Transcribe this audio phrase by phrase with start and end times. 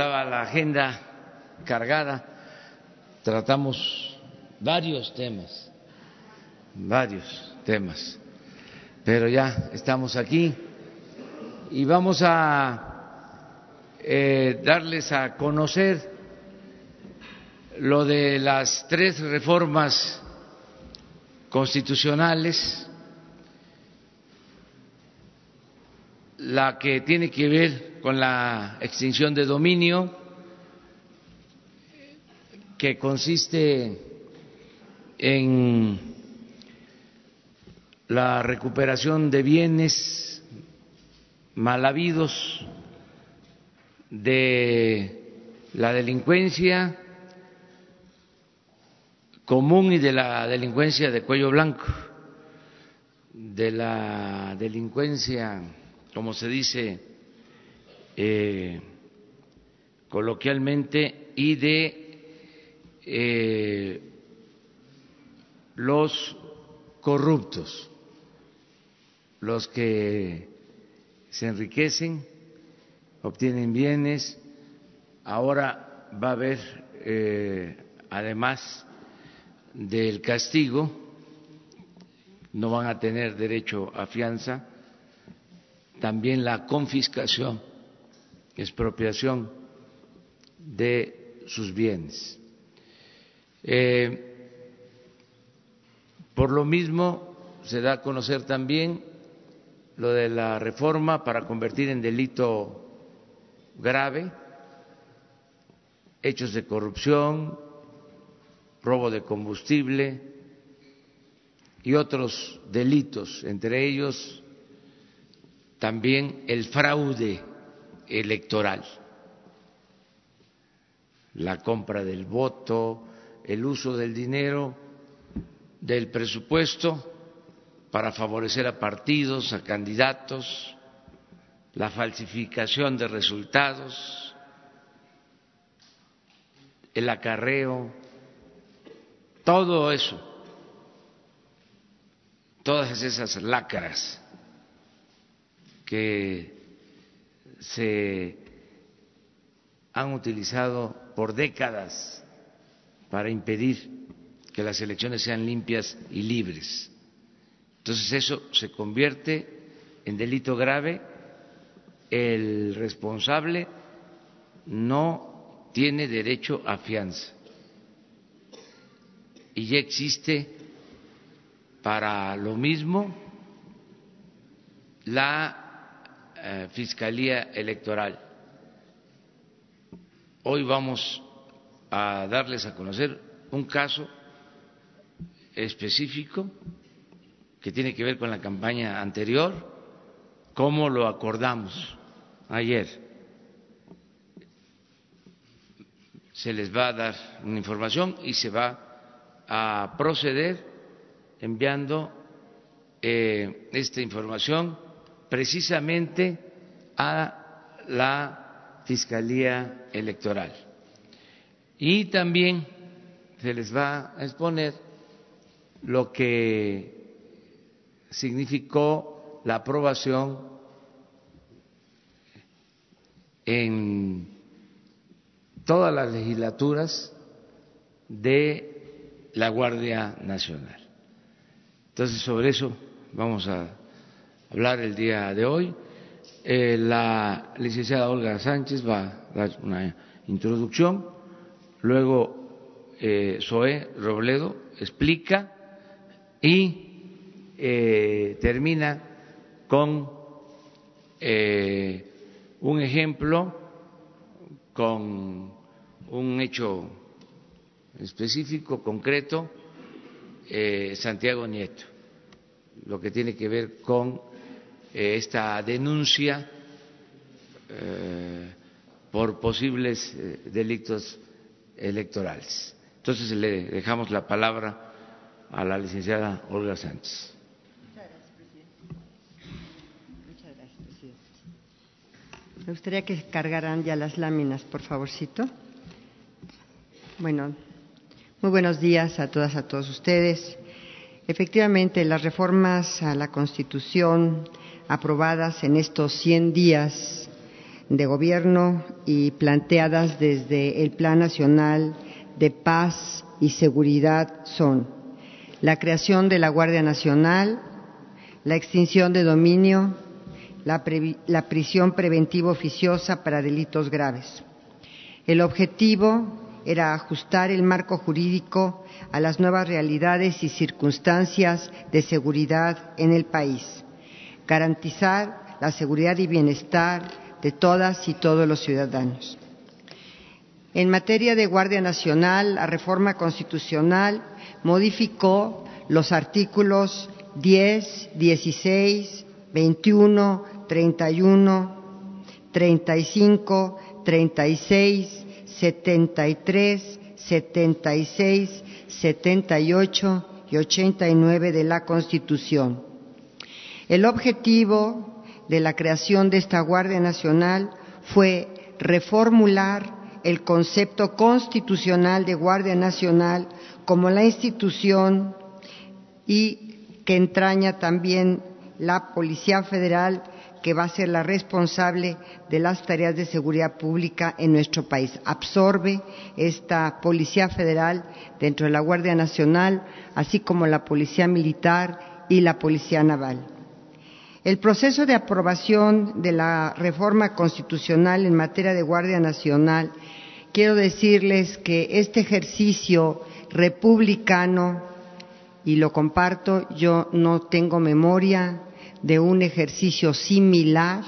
[0.00, 0.98] estaba la agenda
[1.62, 2.24] cargada,
[3.22, 4.18] tratamos
[4.58, 5.70] varios temas,
[6.74, 8.18] varios temas,
[9.04, 10.54] pero ya estamos aquí
[11.70, 16.10] y vamos a eh, darles a conocer
[17.80, 20.18] lo de las tres reformas
[21.50, 22.88] constitucionales,
[26.50, 30.16] la que tiene que ver con la extinción de dominio,
[32.76, 33.96] que consiste
[35.18, 36.00] en
[38.08, 40.42] la recuperación de bienes
[41.54, 42.66] mal habidos
[44.10, 45.44] de
[45.74, 46.96] la delincuencia
[49.44, 51.84] común y de la delincuencia de cuello blanco,
[53.32, 55.62] de la delincuencia,
[56.14, 57.00] como se dice
[58.16, 58.80] eh,
[60.08, 62.00] coloquialmente, y de
[63.06, 64.00] eh,
[65.76, 66.36] los
[67.00, 67.90] corruptos,
[69.40, 70.48] los que
[71.30, 72.26] se enriquecen,
[73.22, 74.38] obtienen bienes.
[75.24, 76.58] Ahora va a haber,
[77.04, 77.76] eh,
[78.10, 78.84] además,
[79.72, 80.90] del castigo,
[82.52, 84.66] no van a tener derecho a fianza,
[86.00, 87.60] también la confiscación,
[88.56, 89.50] expropiación
[90.58, 92.38] de sus bienes.
[93.62, 94.26] Eh,
[96.34, 99.04] por lo mismo, se da a conocer también
[99.96, 102.86] lo de la reforma para convertir en delito
[103.78, 104.32] grave
[106.22, 107.58] hechos de corrupción,
[108.82, 110.20] robo de combustible
[111.82, 114.39] y otros delitos, entre ellos
[115.80, 117.42] también el fraude
[118.06, 118.84] electoral,
[121.34, 123.02] la compra del voto,
[123.44, 124.76] el uso del dinero
[125.80, 127.10] del presupuesto
[127.90, 130.76] para favorecer a partidos, a candidatos,
[131.72, 134.36] la falsificación de resultados,
[136.92, 137.90] el acarreo
[139.44, 140.20] todo eso,
[142.62, 144.19] todas esas lacras
[145.90, 146.54] que
[147.58, 148.38] se
[149.92, 152.24] han utilizado por décadas
[153.10, 154.06] para impedir
[154.52, 156.88] que las elecciones sean limpias y libres.
[157.78, 159.48] Entonces eso se convierte
[160.04, 161.00] en delito grave,
[162.08, 163.66] el responsable
[164.66, 167.32] no tiene derecho a fianza
[169.56, 170.56] y ya existe
[171.82, 173.12] para lo mismo
[175.06, 175.69] la
[176.42, 178.18] eh, Fiscalía Electoral.
[180.42, 181.22] Hoy vamos
[181.90, 183.20] a darles a conocer
[183.50, 184.08] un caso
[185.54, 186.50] específico
[187.60, 189.52] que tiene que ver con la campaña anterior,
[190.54, 191.96] cómo lo acordamos
[192.48, 193.10] ayer.
[196.32, 197.14] Se les va a dar
[197.44, 200.64] una información y se va a proceder
[201.40, 202.10] enviando
[203.02, 204.89] eh, esta información
[205.30, 206.38] precisamente
[206.96, 210.52] a la Fiscalía Electoral.
[211.78, 212.66] Y también
[213.40, 214.74] se les va a exponer
[215.82, 217.00] lo que
[218.10, 220.50] significó la aprobación
[223.46, 224.28] en
[225.64, 227.12] todas las legislaturas
[228.08, 230.88] de la Guardia Nacional.
[231.88, 232.76] Entonces, sobre eso
[233.12, 233.79] vamos a
[234.50, 235.74] hablar el día de hoy.
[236.44, 239.94] Eh, la licenciada Olga Sánchez va a dar una
[240.26, 241.06] introducción,
[241.82, 245.52] luego eh, Zoé Robledo explica
[246.40, 249.02] y eh, termina
[249.68, 250.20] con
[252.60, 253.54] un ejemplo,
[254.72, 255.52] con
[256.08, 256.88] un hecho
[257.98, 259.50] específico, concreto,
[260.48, 261.84] eh, Santiago Nieto,
[262.86, 264.29] lo que tiene que ver con
[264.94, 266.50] eh, esta denuncia
[267.68, 268.54] eh,
[269.10, 270.16] por posibles
[270.52, 271.18] delitos
[271.76, 272.74] electorales.
[272.98, 274.92] Entonces le dejamos la palabra
[275.50, 277.34] a la licenciada Olga Sánchez.
[277.94, 278.90] Presidente.
[282.66, 285.44] Me gustaría que cargaran ya las láminas, por favorcito.
[287.18, 287.54] Bueno,
[288.42, 290.56] muy buenos días a todas, a todos ustedes.
[291.26, 294.48] Efectivamente, las reformas a la Constitución
[294.90, 297.28] aprobadas en estos 100 días
[297.88, 301.94] de Gobierno y planteadas desde el Plan Nacional
[302.36, 304.88] de Paz y Seguridad son
[305.60, 307.62] la creación de la Guardia Nacional,
[308.42, 309.94] la extinción de dominio,
[310.64, 310.82] la,
[311.28, 314.42] la prisión preventiva oficiosa para delitos graves.
[315.24, 316.26] El objetivo
[316.64, 323.26] era ajustar el marco jurídico a las nuevas realidades y circunstancias de seguridad en el
[323.26, 323.84] país,
[324.50, 327.02] garantizar la seguridad y bienestar
[327.40, 329.38] de todas y todos los ciudadanos.
[330.74, 334.20] En materia de Guardia Nacional, la reforma constitucional
[334.64, 339.24] modificó los artículos 10, 16,
[339.54, 341.76] 21, 31,
[342.50, 352.89] 35, 36, 73, 76, 78 y 89 de la Constitución.
[353.90, 357.70] El objetivo de la creación de esta Guardia Nacional
[358.02, 358.46] fue
[358.78, 359.82] reformular
[360.22, 363.48] el concepto constitucional de Guardia Nacional
[363.84, 365.34] como la institución
[366.24, 368.44] y que entraña también
[368.78, 370.22] la Policía Federal
[370.62, 372.16] que va a ser la responsable
[372.48, 375.18] de las tareas de seguridad pública en nuestro país.
[375.24, 376.00] Absorbe
[376.36, 378.04] esta Policía Federal
[378.38, 379.82] dentro de la Guardia Nacional,
[380.14, 383.59] así como la Policía Militar y la Policía Naval.
[384.42, 389.92] El proceso de aprobación de la reforma constitucional en materia de Guardia Nacional,
[390.52, 393.20] quiero decirles que este ejercicio
[393.50, 394.80] republicano,
[395.62, 398.62] y lo comparto, yo no tengo memoria
[399.02, 401.04] de un ejercicio similar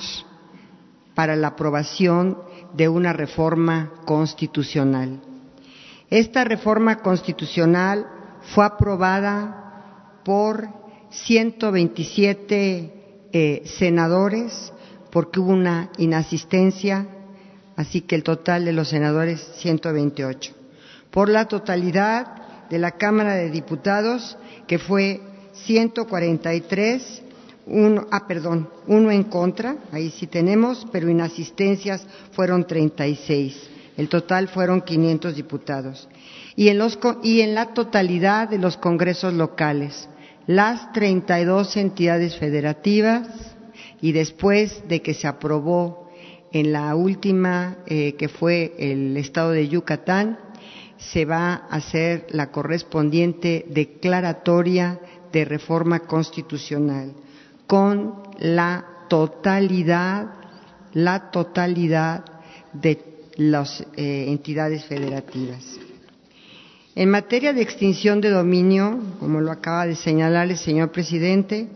[1.15, 2.37] para la aprobación
[2.75, 5.21] de una reforma constitucional.
[6.11, 8.07] Esta reforma constitucional
[8.43, 10.69] fue aprobada por
[11.09, 13.02] 127
[13.33, 14.73] eh, senadores
[15.11, 17.07] porque hubo una inasistencia,
[17.77, 20.53] así que el total de los senadores 128.
[21.11, 25.21] Por la totalidad de la Cámara de Diputados, que fue
[25.53, 27.23] 143
[27.67, 33.71] uno, ah, perdón, uno en contra, ahí sí tenemos, pero inasistencias fueron 36.
[33.97, 36.09] El total fueron 500 diputados.
[36.57, 40.09] Y en, los, y en la totalidad de los congresos locales,
[40.47, 43.29] las 32 entidades federativas
[44.01, 46.11] y después de que se aprobó
[46.53, 50.39] en la última, eh, que fue el estado de Yucatán,
[50.99, 55.01] se va a hacer la correspondiente declaratoria
[55.33, 57.13] de reforma constitucional
[57.67, 60.27] con la totalidad,
[60.93, 62.25] la totalidad
[62.73, 63.03] de
[63.37, 65.79] las eh, entidades federativas.
[66.95, 71.67] En materia de extinción de dominio, como lo acaba de señalar el señor presidente,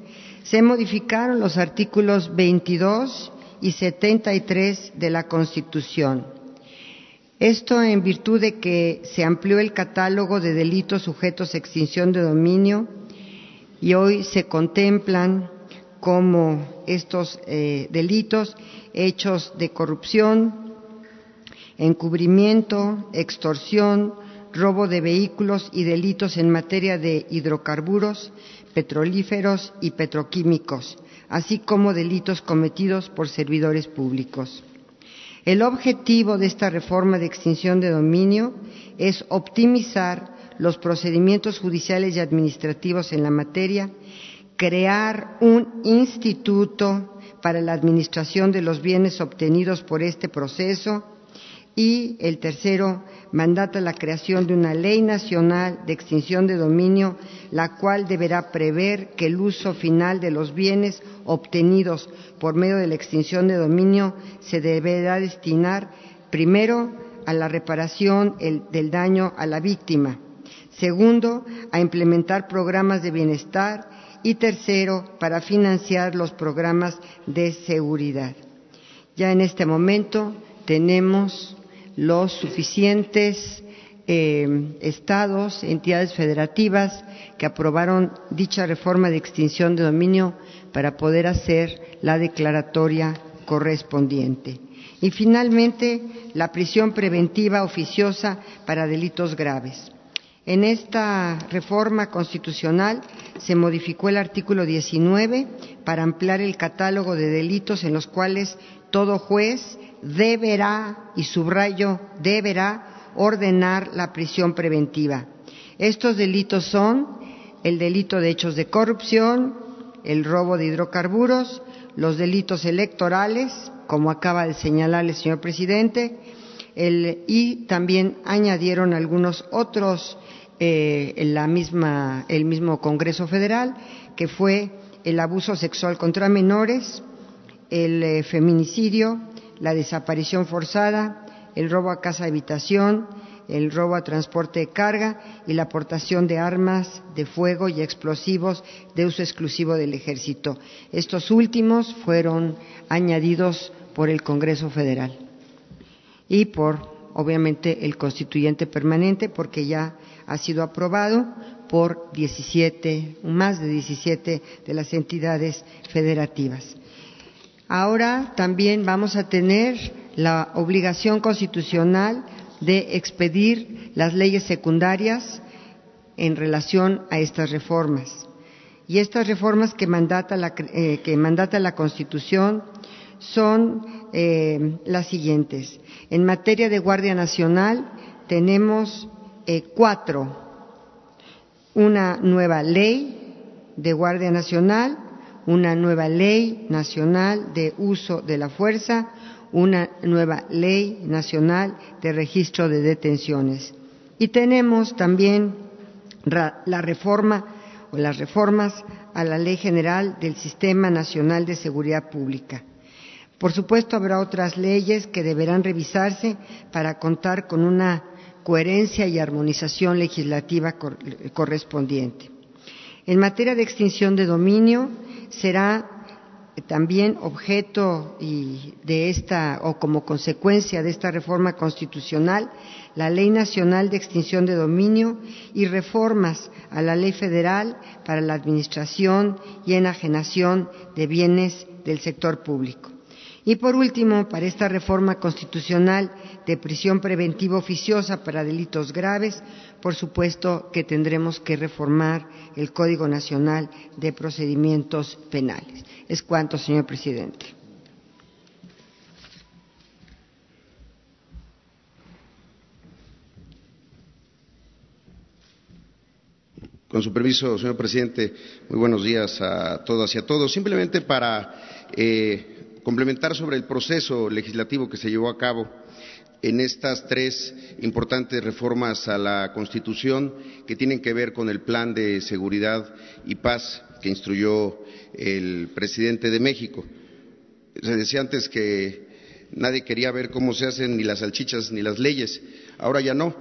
[0.42, 3.32] se modificaron los artículos 22
[3.62, 6.26] y 73 de la Constitución.
[7.38, 12.20] Esto en virtud de que se amplió el catálogo de delitos sujetos a extinción de
[12.20, 12.86] dominio
[13.80, 15.50] y hoy se contemplan
[15.98, 18.54] como estos eh, delitos,
[18.92, 20.74] hechos de corrupción,
[21.78, 24.25] encubrimiento, extorsión,
[24.56, 28.32] robo de vehículos y delitos en materia de hidrocarburos,
[28.74, 30.98] petrolíferos y petroquímicos,
[31.28, 34.64] así como delitos cometidos por servidores públicos.
[35.44, 38.54] El objetivo de esta reforma de extinción de dominio
[38.98, 43.90] es optimizar los procedimientos judiciales y administrativos en la materia
[44.56, 51.04] crear un instituto para la administración de los bienes obtenidos por este proceso
[51.76, 57.18] y el tercero mandata la creación de una ley nacional de extinción de dominio,
[57.50, 62.08] la cual deberá prever que el uso final de los bienes obtenidos
[62.40, 65.90] por medio de la extinción de dominio se deberá destinar
[66.30, 66.90] primero
[67.26, 68.36] a la reparación
[68.72, 70.18] del daño a la víctima,
[70.78, 73.90] segundo a implementar programas de bienestar
[74.22, 78.34] y tercero, para financiar los programas de seguridad.
[79.14, 81.55] Ya en este momento tenemos
[81.96, 83.62] los suficientes
[84.06, 87.02] eh, estados, entidades federativas
[87.38, 90.34] que aprobaron dicha reforma de extinción de dominio
[90.72, 93.14] para poder hacer la declaratoria
[93.46, 94.60] correspondiente.
[95.00, 96.02] Y finalmente,
[96.34, 99.90] la prisión preventiva oficiosa para delitos graves.
[100.46, 103.00] En esta reforma constitucional
[103.38, 105.46] se modificó el artículo 19
[105.84, 108.56] para ampliar el catálogo de delitos en los cuales
[108.90, 115.26] todo juez deberá, y subrayo, deberá ordenar la prisión preventiva.
[115.78, 117.18] Estos delitos son
[117.62, 119.54] el delito de hechos de corrupción,
[120.04, 121.62] el robo de hidrocarburos,
[121.96, 123.52] los delitos electorales,
[123.86, 126.18] como acaba de señalar el señor presidente,
[126.76, 130.18] y también añadieron algunos otros
[130.60, 133.74] eh, el mismo Congreso Federal,
[134.14, 134.70] que fue
[135.04, 137.02] el abuso sexual contra menores,
[137.70, 139.20] el eh, feminicidio,
[139.60, 143.06] la desaparición forzada, el robo a casa habitación,
[143.48, 148.64] el robo a transporte de carga y la aportación de armas de fuego y explosivos
[148.94, 150.58] de uso exclusivo del ejército.
[150.92, 152.56] Estos últimos fueron
[152.88, 155.16] añadidos por el Congreso Federal
[156.28, 159.96] y por, obviamente, el constituyente permanente, porque ya
[160.26, 161.24] ha sido aprobado
[161.68, 166.76] por 17, más de 17 de las entidades federativas.
[167.68, 169.76] Ahora también vamos a tener
[170.14, 172.24] la obligación constitucional
[172.60, 175.42] de expedir las leyes secundarias
[176.16, 178.26] en relación a estas reformas.
[178.88, 182.62] Y estas reformas que mandata la, eh, que mandata la Constitución
[183.18, 185.80] son eh, las siguientes.
[186.08, 187.90] En materia de Guardia Nacional
[188.28, 189.08] tenemos
[189.46, 190.44] eh, cuatro.
[191.74, 194.98] Una nueva ley de Guardia Nacional,
[195.46, 199.10] una nueva ley nacional de uso de la fuerza,
[199.52, 203.72] una nueva ley nacional de registro de detenciones.
[204.18, 205.54] Y tenemos también
[206.24, 207.44] la reforma
[207.92, 208.84] o las reformas
[209.14, 212.62] a la Ley General del Sistema Nacional de Seguridad Pública.
[213.38, 216.36] Por supuesto, habrá otras leyes que deberán revisarse
[216.72, 218.02] para contar con una
[218.42, 220.76] coherencia y armonización legislativa
[221.32, 222.30] correspondiente.
[223.04, 224.88] En materia de extinción de dominio,
[225.40, 225.90] será
[226.66, 232.50] también objeto de esta o como consecuencia de esta reforma constitucional
[232.94, 235.18] la Ley Nacional de Extinción de Dominio
[235.52, 237.76] y reformas a la Ley Federal
[238.06, 242.95] para la Administración y Enajenación de Bienes del Sector Público.
[243.48, 246.10] Y por último, para esta reforma constitucional
[246.44, 249.40] de prisión preventiva oficiosa para delitos graves,
[249.80, 255.84] por supuesto que tendremos que reformar el Código Nacional de Procedimientos Penales.
[256.08, 257.46] Es cuanto, señor presidente.
[266.88, 268.34] Con su permiso, señor presidente,
[268.70, 270.52] muy buenos días a todas y a todos.
[270.52, 272.55] Simplemente para eh,
[272.86, 275.68] complementar sobre el proceso legislativo que se llevó a cabo
[276.40, 280.32] en estas tres importantes reformas a la Constitución
[280.68, 284.78] que tienen que ver con el plan de seguridad y paz que instruyó
[285.14, 286.84] el presidente de México.
[287.82, 289.08] Se decía antes que
[289.50, 292.40] nadie quería ver cómo se hacen ni las salchichas ni las leyes.
[292.78, 293.34] Ahora ya no,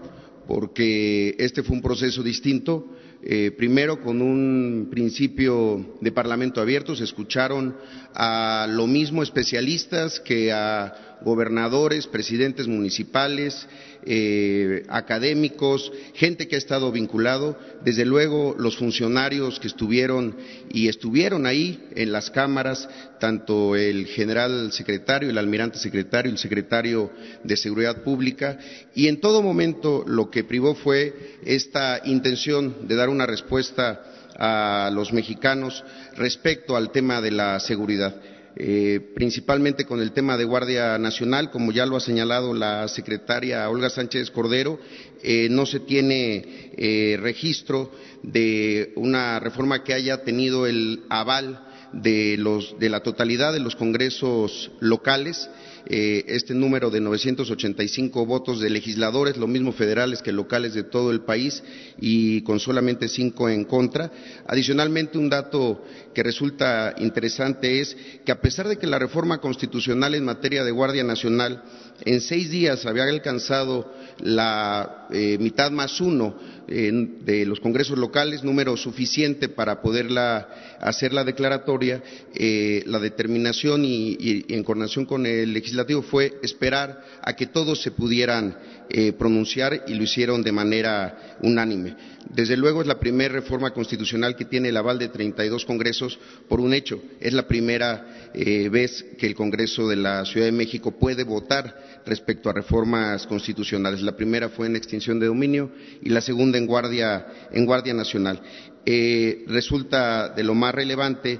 [0.48, 2.95] porque este fue un proceso distinto
[3.26, 7.76] eh, primero con un principio de parlamento abierto, se escucharon
[8.14, 13.68] a lo mismo especialistas que a gobernadores, presidentes municipales,
[14.06, 20.38] eh, académicos, gente que ha estado vinculado, desde luego los funcionarios que estuvieron
[20.72, 22.88] y estuvieron ahí en las cámaras,
[23.20, 27.12] tanto el general secretario, el almirante secretario, el secretario
[27.44, 28.60] de Seguridad Pública,
[28.94, 34.04] y en todo momento lo que privó fue esta intención de dar una respuesta
[34.38, 35.84] a los mexicanos
[36.16, 38.16] respecto al tema de la seguridad.
[38.58, 43.70] Eh, principalmente con el tema de Guardia Nacional, como ya lo ha señalado la secretaria
[43.70, 44.80] Olga Sánchez Cordero,
[45.22, 47.92] eh, no se tiene eh, registro
[48.24, 53.76] de una reforma que haya tenido el aval de, los, de la totalidad de los
[53.76, 55.50] congresos locales
[55.88, 61.12] eh, este número de 985 votos de legisladores, lo mismo federales que locales de todo
[61.12, 61.64] el país,
[62.00, 64.12] y con solamente cinco en contra.
[64.48, 70.16] Adicionalmente, un dato que resulta interesante es que a pesar de que la reforma constitucional
[70.16, 71.64] en materia de Guardia Nacional
[72.04, 76.36] en seis días había alcanzado la eh, mitad más uno
[76.68, 82.02] de los congresos locales, número suficiente para poderla hacer la declaratoria,
[82.34, 87.92] eh, la determinación y, en coordinación con el legislativo fue esperar a que todos se
[87.92, 88.58] pudieran
[88.90, 91.96] eh, pronunciar y lo hicieron de manera unánime.
[92.30, 96.60] Desde luego es la primera reforma constitucional que tiene el aval de 32 congresos por
[96.60, 97.02] un hecho.
[97.20, 102.04] Es la primera eh, vez que el Congreso de la Ciudad de México puede votar
[102.06, 104.02] respecto a reformas constitucionales.
[104.02, 108.42] La primera fue en extinción de dominio y la segunda en Guardia, en guardia Nacional.
[108.86, 111.40] Eh, resulta de lo más relevante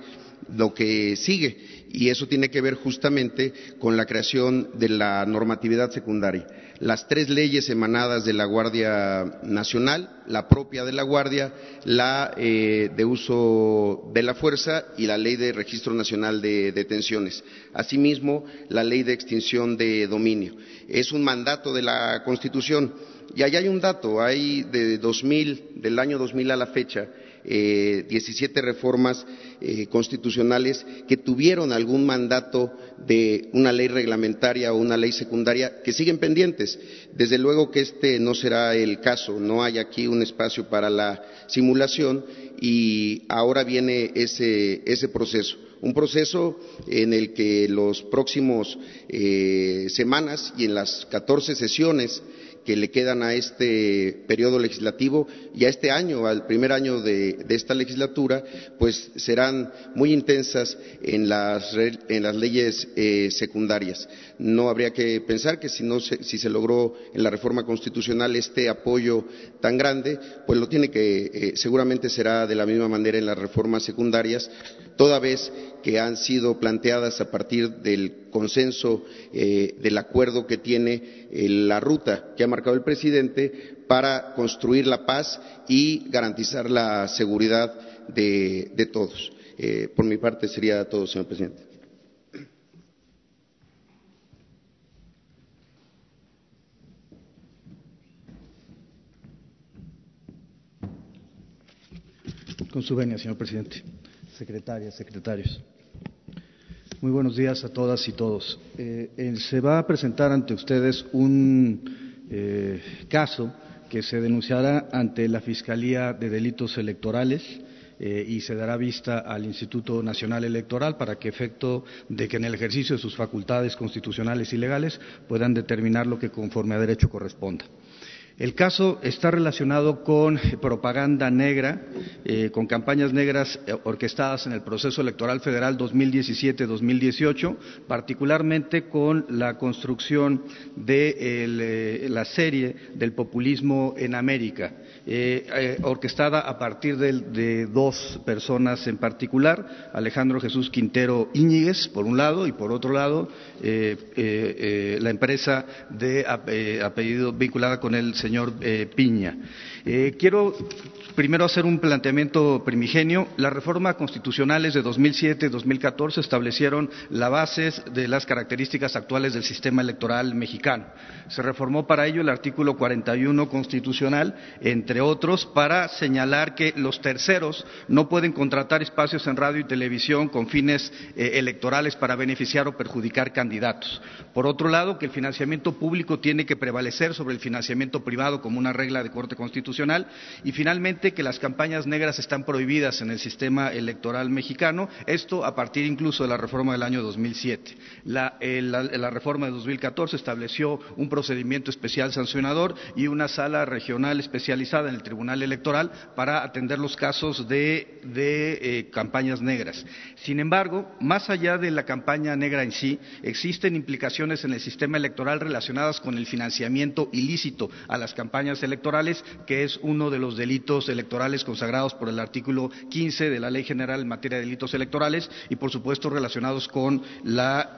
[0.56, 5.92] lo que sigue y eso tiene que ver justamente con la creación de la normatividad
[5.92, 6.46] secundaria.
[6.80, 11.54] Las tres leyes emanadas de la Guardia Nacional, la propia de la Guardia,
[11.86, 17.44] la eh, de uso de la fuerza y la Ley de Registro Nacional de Detenciones.
[17.74, 20.56] Asimismo, la Ley de Extinción de Dominio.
[20.90, 22.94] Es un mandato de la Constitución.
[23.34, 27.08] Y ahí hay un dato, hay de 2000, del año 2000 a la fecha,
[27.48, 29.26] eh, 17 reformas
[29.62, 32.72] eh, constitucionales que tuvieron algún mandato
[33.06, 36.80] de una ley reglamentaria o una ley secundaria que siguen pendientes.
[37.14, 41.24] Desde luego que este no será el caso, no hay aquí un espacio para la
[41.48, 42.26] simulación
[42.60, 50.66] y ahora viene ese, proceso un proceso en el que los próximos eh, semanas y
[50.66, 52.24] en las 14 sesiones
[52.66, 57.46] que le quedan a este periodo legislativo y a este año, al primer año de,
[57.50, 58.44] esta legislatura,
[58.80, 64.10] pues serán muy intensas en las, leyes eh, secundarias.
[64.38, 65.88] No habría que pensar que si,
[66.22, 69.24] si se logró en la reforma constitucional este apoyo
[69.62, 73.38] tan grande, pues lo tiene que, eh, seguramente será de la misma manera en las
[73.38, 74.52] reformas secundarias,
[74.98, 75.52] toda vez
[75.84, 81.80] que han sido planteadas a partir del consenso, eh, del acuerdo que tiene eh, la
[81.80, 85.40] ruta que ha marcado el presidente para construir la paz
[85.70, 87.74] y garantizar la seguridad
[88.10, 89.32] de, todos.
[89.96, 91.65] Por mi parte sería todo, señor presidente.
[102.72, 103.84] Con su venia, señor presidente.
[104.38, 105.62] Secretarias, secretarios.
[107.02, 108.58] Muy buenos días a todas y todos.
[108.78, 113.54] Eh, se va a presentar ante ustedes un eh, caso
[113.90, 117.44] que se denunciará ante la Fiscalía de Delitos Electorales
[118.00, 122.46] eh, y se dará vista al Instituto Nacional Electoral para que efecto de que en
[122.46, 127.10] el ejercicio de sus facultades constitucionales y legales puedan determinar lo que conforme a derecho
[127.10, 127.66] corresponda.
[128.38, 131.84] El caso está relacionado con propaganda negra,
[132.26, 137.56] eh, con campañas negras eh, orquestadas en el proceso electoral federal 2017-2018,
[137.88, 140.44] particularmente con la construcción
[140.76, 144.74] de eh, la serie del populismo en América.
[145.84, 152.48] Orquestada a partir de, dos personas en particular, Alejandro Jesús Quintero Íñiguez, por un lado,
[152.48, 153.30] y por otro lado,
[153.62, 156.26] la empresa de
[156.84, 158.54] apellido vinculada con el señor
[158.96, 159.32] Piña.
[159.86, 160.56] Quiero
[161.16, 163.28] primero hacer un planteamiento primigenio.
[163.38, 169.44] Las reformas constitucionales de 2007 y 2014 establecieron las bases de las características actuales del
[169.44, 170.86] sistema electoral mexicano.
[171.28, 177.64] Se reformó para ello el artículo 41 constitucional, entre otros, para señalar que los terceros
[177.88, 182.76] no pueden contratar espacios en radio y televisión con fines eh, electorales para beneficiar o
[182.76, 184.02] perjudicar candidatos.
[184.34, 188.58] Por otro lado, que el financiamiento público tiene que prevalecer sobre el financiamiento privado como
[188.58, 189.75] una regla de corte constitucional.
[190.44, 195.56] Y finalmente, que las campañas negras están prohibidas en el sistema electoral mexicano, esto a
[195.56, 197.76] partir incluso de la reforma del año 2007.
[198.06, 204.20] La, eh, la, reforma de 2014 estableció un procedimiento especial sancionador y una sala regional
[204.20, 209.86] especializada en el Tribunal Electoral para atender los casos de, eh, campañas negras.
[210.16, 214.98] Sin embargo, más allá de la campaña negra en sí, existen implicaciones en el sistema
[214.98, 220.38] electoral relacionadas con el financiamiento ilícito a las campañas electorales, que es uno de los
[220.38, 224.74] delitos electorales consagrados por el artículo 15 de la Ley General en materia de delitos
[224.74, 227.02] electorales y, por supuesto, relacionados con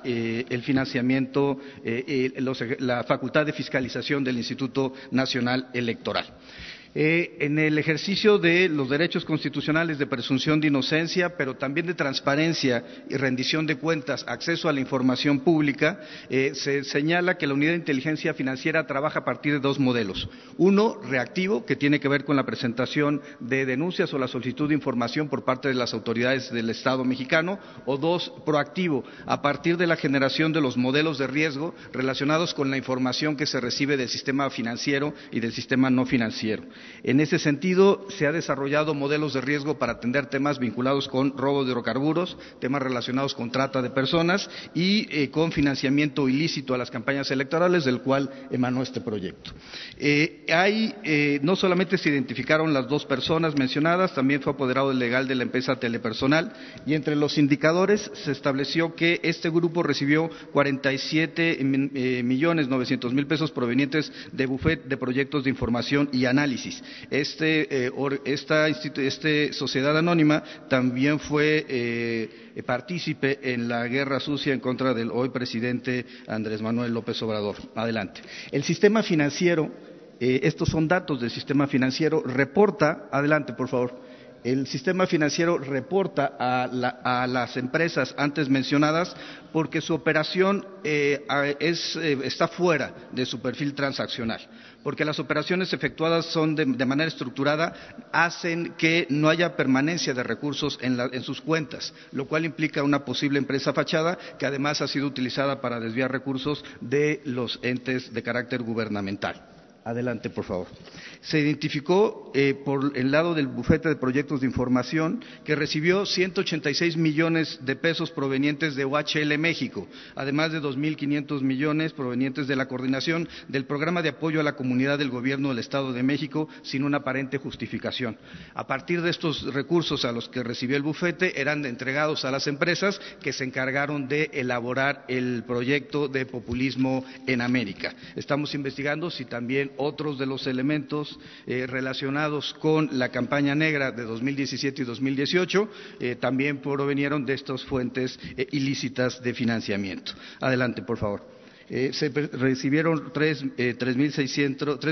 [0.03, 6.25] eh, el financiamiento, eh, eh, la facultad de fiscalización del Instituto Nacional Electoral.
[6.99, 11.93] Eh, en el ejercicio de los derechos constitucionales de presunción de inocencia, pero también de
[11.93, 17.53] transparencia y rendición de cuentas, acceso a la información pública, eh, se señala que la
[17.53, 20.27] unidad de inteligencia financiera trabaja a partir de dos modelos.
[20.57, 24.73] Uno, reactivo, que tiene que ver con la presentación de denuncias o la solicitud de
[24.73, 29.85] información por parte de las autoridades del Estado mexicano, o dos, proactivo, a partir de
[29.85, 34.09] la generación de los modelos de riesgo relacionados con la información que se recibe del
[34.09, 36.63] sistema financiero y del sistema no financiero.
[37.03, 41.63] En ese sentido, se han desarrollado modelos de riesgo para atender temas vinculados con robo
[41.63, 46.91] de hidrocarburos, temas relacionados con trata de personas y eh, con financiamiento ilícito a las
[46.91, 49.51] campañas electorales, del cual emanó este proyecto.
[49.97, 55.27] Eh, eh, no solamente se identificaron las dos personas mencionadas, también fue apoderado el legal
[55.27, 56.53] de la empresa telepersonal
[56.85, 61.63] y entre los indicadores se estableció que este grupo recibió 47
[62.23, 66.76] millones 900 mil pesos provenientes de bufet de proyectos de información y análisis
[67.09, 67.91] Este,
[68.25, 72.29] esta este sociedad anónima también fue
[72.65, 77.55] partícipe en la guerra sucia en contra del hoy presidente Andrés Manuel López Obrador.
[77.75, 78.21] Adelante.
[78.51, 79.71] El sistema financiero,
[80.19, 84.06] estos son datos del sistema financiero, reporta, adelante por favor,
[84.43, 89.15] el sistema financiero reporta a, las empresas antes mencionadas
[89.51, 91.25] porque su operación eh,
[91.59, 94.41] eh, está fuera de su perfil transaccional,
[94.83, 97.73] porque las operaciones efectuadas son de, manera estructurada,
[98.11, 103.05] hacen que no haya permanencia de recursos en, en sus cuentas, lo cual implica una
[103.05, 108.23] posible empresa fachada que además ha sido utilizada para desviar recursos de los entes de
[108.23, 109.41] carácter gubernamental.
[109.83, 110.67] Adelante, por favor
[111.27, 116.95] se identificó eh, por el lado del bufete de proyectos de información que recibió 186
[116.95, 123.27] millones de pesos provenientes de OHL México, además de 2.500 millones provenientes de la coordinación
[123.49, 126.97] del programa de apoyo a la comunidad del Gobierno del Estado de México sin una
[126.97, 128.17] aparente justificación.
[128.53, 132.47] A partir de estos recursos a los que recibió el bufete eran entregados a las
[132.47, 137.93] empresas que se encargaron de elaborar el proyecto de populismo en América.
[138.15, 144.03] Estamos investigando si también otros de los elementos eh, relacionados con la campaña negra de
[144.03, 150.13] 2017 y 2018 eh, también provenieron de estas fuentes eh, ilícitas de financiamiento.
[150.39, 151.36] Adelante, por favor.
[151.69, 153.75] Eh, se recibieron tres, eh,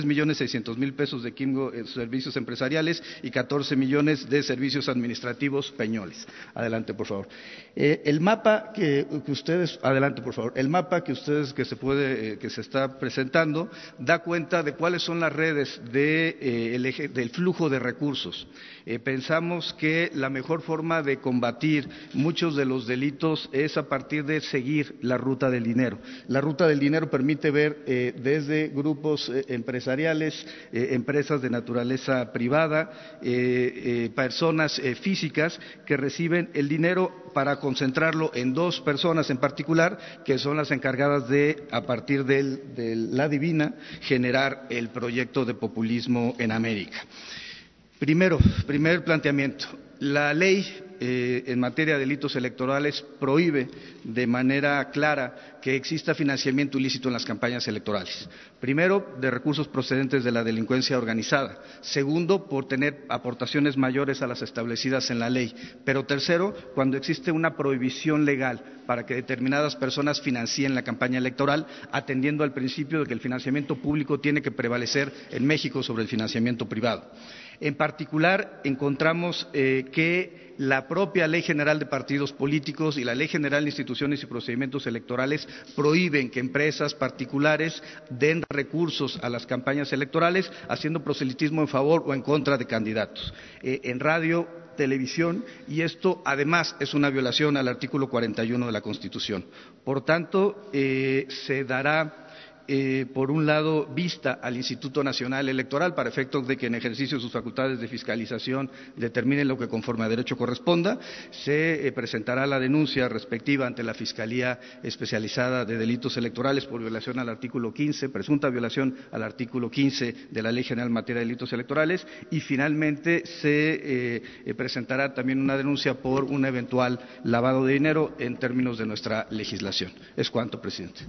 [0.06, 5.72] millones seiscientos mil pesos de Kimgo en servicios empresariales y 14 millones de servicios administrativos
[5.72, 6.28] peñoles.
[6.54, 7.30] Adelante, por favor.
[7.78, 10.52] Eh, el mapa que, ustedes, adelante, por favor.
[10.56, 15.02] El mapa que ustedes que se puede, que se está presentando da cuenta de cuáles
[15.02, 18.48] son las redes del flujo de recursos.
[19.04, 24.42] pensamos que la mejor forma de combatir muchos de los delitos es a partir de
[24.42, 26.00] seguir la ruta del dinero.
[26.28, 32.32] La ruta del dinero permite ver eh, desde grupos eh, empresariales, eh, empresas de naturaleza
[32.32, 32.92] privada,
[34.16, 40.58] personas físicas que reciben el dinero para concentrarlo en dos personas en particular, que son
[40.58, 46.98] las encargadas de, a partir de la divina, generar el proyecto de populismo en América.
[48.00, 49.68] Primero, primer planteamiento.
[50.00, 53.68] La ley eh, en materia de delitos electorales prohíbe
[54.04, 58.30] de manera clara que exista financiamiento ilícito en las campañas electorales.
[58.60, 61.60] Primero, de recursos procedentes de la delincuencia organizada.
[61.82, 65.54] Segundo, por tener aportaciones mayores a las establecidas en la ley.
[65.84, 71.66] Pero tercero, cuando existe una prohibición legal para que determinadas personas financien la campaña electoral,
[71.92, 76.10] atendiendo al principio de que el financiamiento público tiene que prevalecer en México sobre el
[76.10, 77.10] financiamiento privado.
[77.60, 83.28] En particular, encontramos eh, que la propia Ley General de Partidos Políticos y la Ley
[83.28, 89.92] General de Instituciones y Procedimientos Electorales prohíben que empresas particulares den recursos a las campañas
[89.92, 93.34] electorales haciendo proselitismo en favor o en contra de candidatos.
[93.62, 98.82] Eh, en radio televisión y esto además es una violación al artículo 41 de la
[98.82, 99.46] Constitución.
[99.84, 102.25] Por tanto, eh, se dará
[102.68, 107.18] eh, por un lado, vista al Instituto Nacional Electoral para efectos de que en ejercicio
[107.18, 111.00] de sus facultades de fiscalización determine lo que conforme a derecho corresponda.
[111.32, 117.20] Se eh, presentará la denuncia respectiva ante la Fiscalía Especializada de Delitos Electorales por violación
[117.20, 121.26] al artículo 15, presunta violación al artículo 15 de la Ley General en materia de
[121.26, 127.74] delitos electorales y finalmente se eh, presentará también una denuncia por un eventual lavado de
[127.74, 129.92] dinero en términos de nuestra legislación.
[130.16, 131.02] Es cuanto, presidente.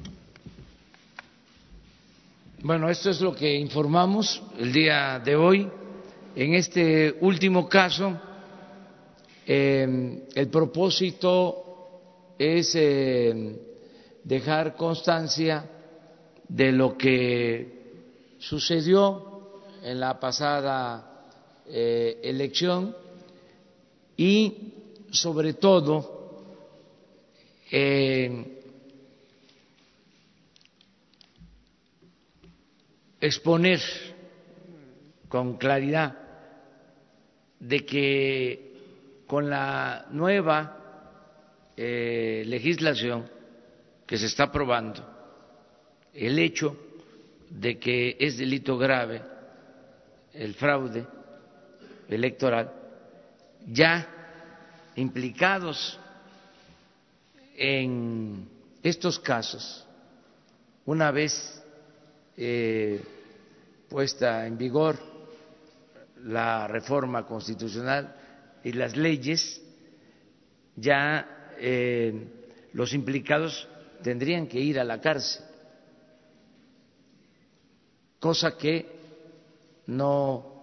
[2.62, 5.70] Bueno, esto es lo que informamos el día de hoy.
[6.34, 8.18] En este último caso,
[9.46, 13.58] em, el propósito es em,
[14.24, 15.68] dejar constancia
[16.48, 21.26] de lo que sucedió en la pasada
[21.66, 22.96] eh, elección
[24.16, 24.72] y,
[25.10, 26.40] sobre todo,
[27.70, 28.55] eh,
[33.26, 33.80] exponer
[35.28, 36.16] con claridad
[37.58, 40.76] de que con la nueva
[41.76, 43.28] eh, legislación
[44.06, 45.04] que se está aprobando,
[46.14, 46.76] el hecho
[47.50, 49.22] de que es delito grave
[50.32, 51.06] el fraude
[52.08, 52.72] electoral,
[53.66, 54.06] ya
[54.94, 55.98] implicados
[57.56, 58.48] en
[58.82, 59.84] estos casos,
[60.84, 61.62] una vez
[62.36, 63.02] eh,
[63.88, 64.96] puesta en vigor
[66.24, 68.14] la reforma constitucional
[68.64, 69.62] y las leyes,
[70.74, 73.68] ya eh, los implicados
[74.02, 75.44] tendrían que ir a la cárcel,
[78.18, 78.86] cosa que
[79.86, 80.56] no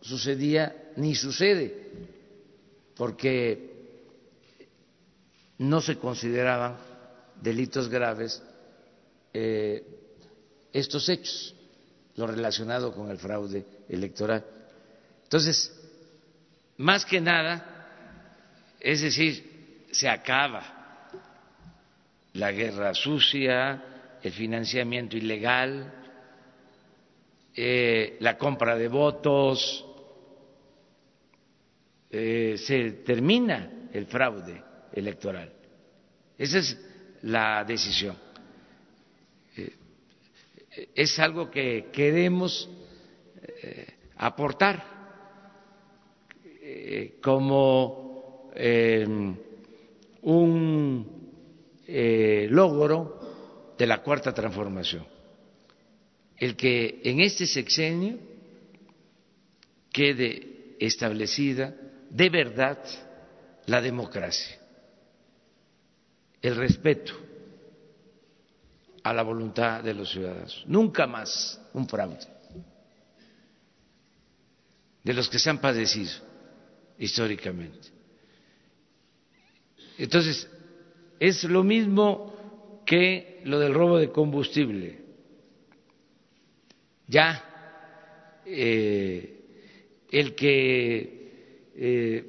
[0.00, 1.90] sucedía ni sucede,
[2.96, 3.68] porque
[5.58, 6.76] no se consideraban
[7.40, 8.42] delitos graves
[9.32, 9.84] eh,
[10.72, 11.54] estos hechos,
[12.18, 14.44] lo relacionado con el fraude electoral.
[15.22, 15.72] Entonces,
[16.78, 21.08] más que nada, es decir, se acaba
[22.34, 25.94] la guerra sucia, el financiamiento ilegal,
[27.54, 29.84] eh, la compra de votos,
[32.10, 35.52] eh, se termina el fraude electoral.
[36.36, 36.76] Esa es
[37.22, 38.16] la decisión.
[40.78, 42.68] Eh, es algo que queremos
[44.16, 44.96] aportar.
[47.22, 48.52] Como
[50.22, 51.18] un
[51.86, 55.06] eh, logro de la cuarta transformación,
[56.36, 58.18] el que en este sexenio
[59.90, 61.74] quede establecida
[62.10, 62.78] de verdad
[63.66, 64.58] la democracia,
[66.42, 67.14] el respeto
[69.08, 70.64] a la voluntad de los ciudadanos.
[70.66, 72.18] Nunca más un fraude
[75.02, 76.10] de los que se han padecido
[76.98, 77.88] históricamente.
[79.96, 80.46] Entonces,
[81.18, 85.00] es lo mismo que lo del robo de combustible.
[87.06, 89.40] Ya eh,
[90.10, 92.24] el que eh,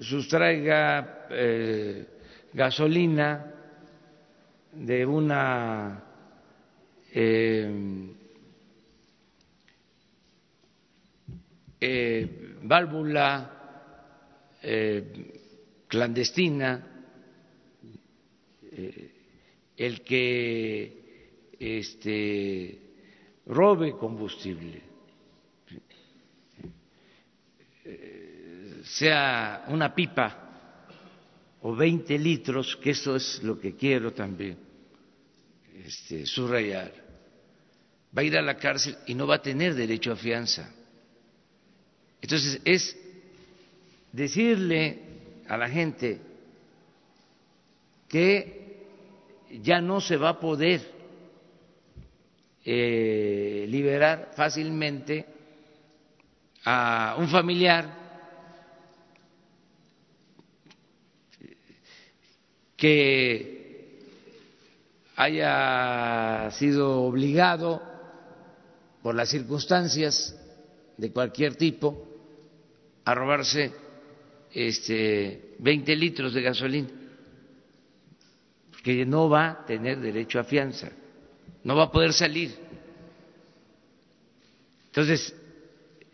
[0.00, 2.06] sustraiga eh,
[2.52, 3.59] gasolina
[4.72, 6.04] de una
[12.62, 13.60] válvula
[15.88, 16.86] clandestina
[18.72, 19.10] eh,
[19.76, 22.78] el que este,
[23.46, 24.82] robe combustible,
[27.84, 30.39] eh, sea una pipa
[31.62, 34.56] o 20 litros, que eso es lo que quiero también
[35.84, 36.92] este, subrayar,
[38.16, 40.72] va a ir a la cárcel y no va a tener derecho a fianza.
[42.20, 42.96] Entonces es
[44.12, 44.98] decirle
[45.48, 46.20] a la gente
[48.08, 48.60] que
[49.62, 50.80] ya no se va a poder
[52.64, 55.24] eh, liberar fácilmente
[56.64, 57.99] a un familiar
[62.80, 64.00] que
[65.16, 67.82] haya sido obligado
[69.02, 70.34] por las circunstancias
[70.96, 72.08] de cualquier tipo
[73.04, 73.70] a robarse
[74.54, 76.88] este 20 litros de gasolina
[78.82, 80.90] que no va a tener derecho a fianza,
[81.64, 82.50] no va a poder salir.
[84.86, 85.36] Entonces,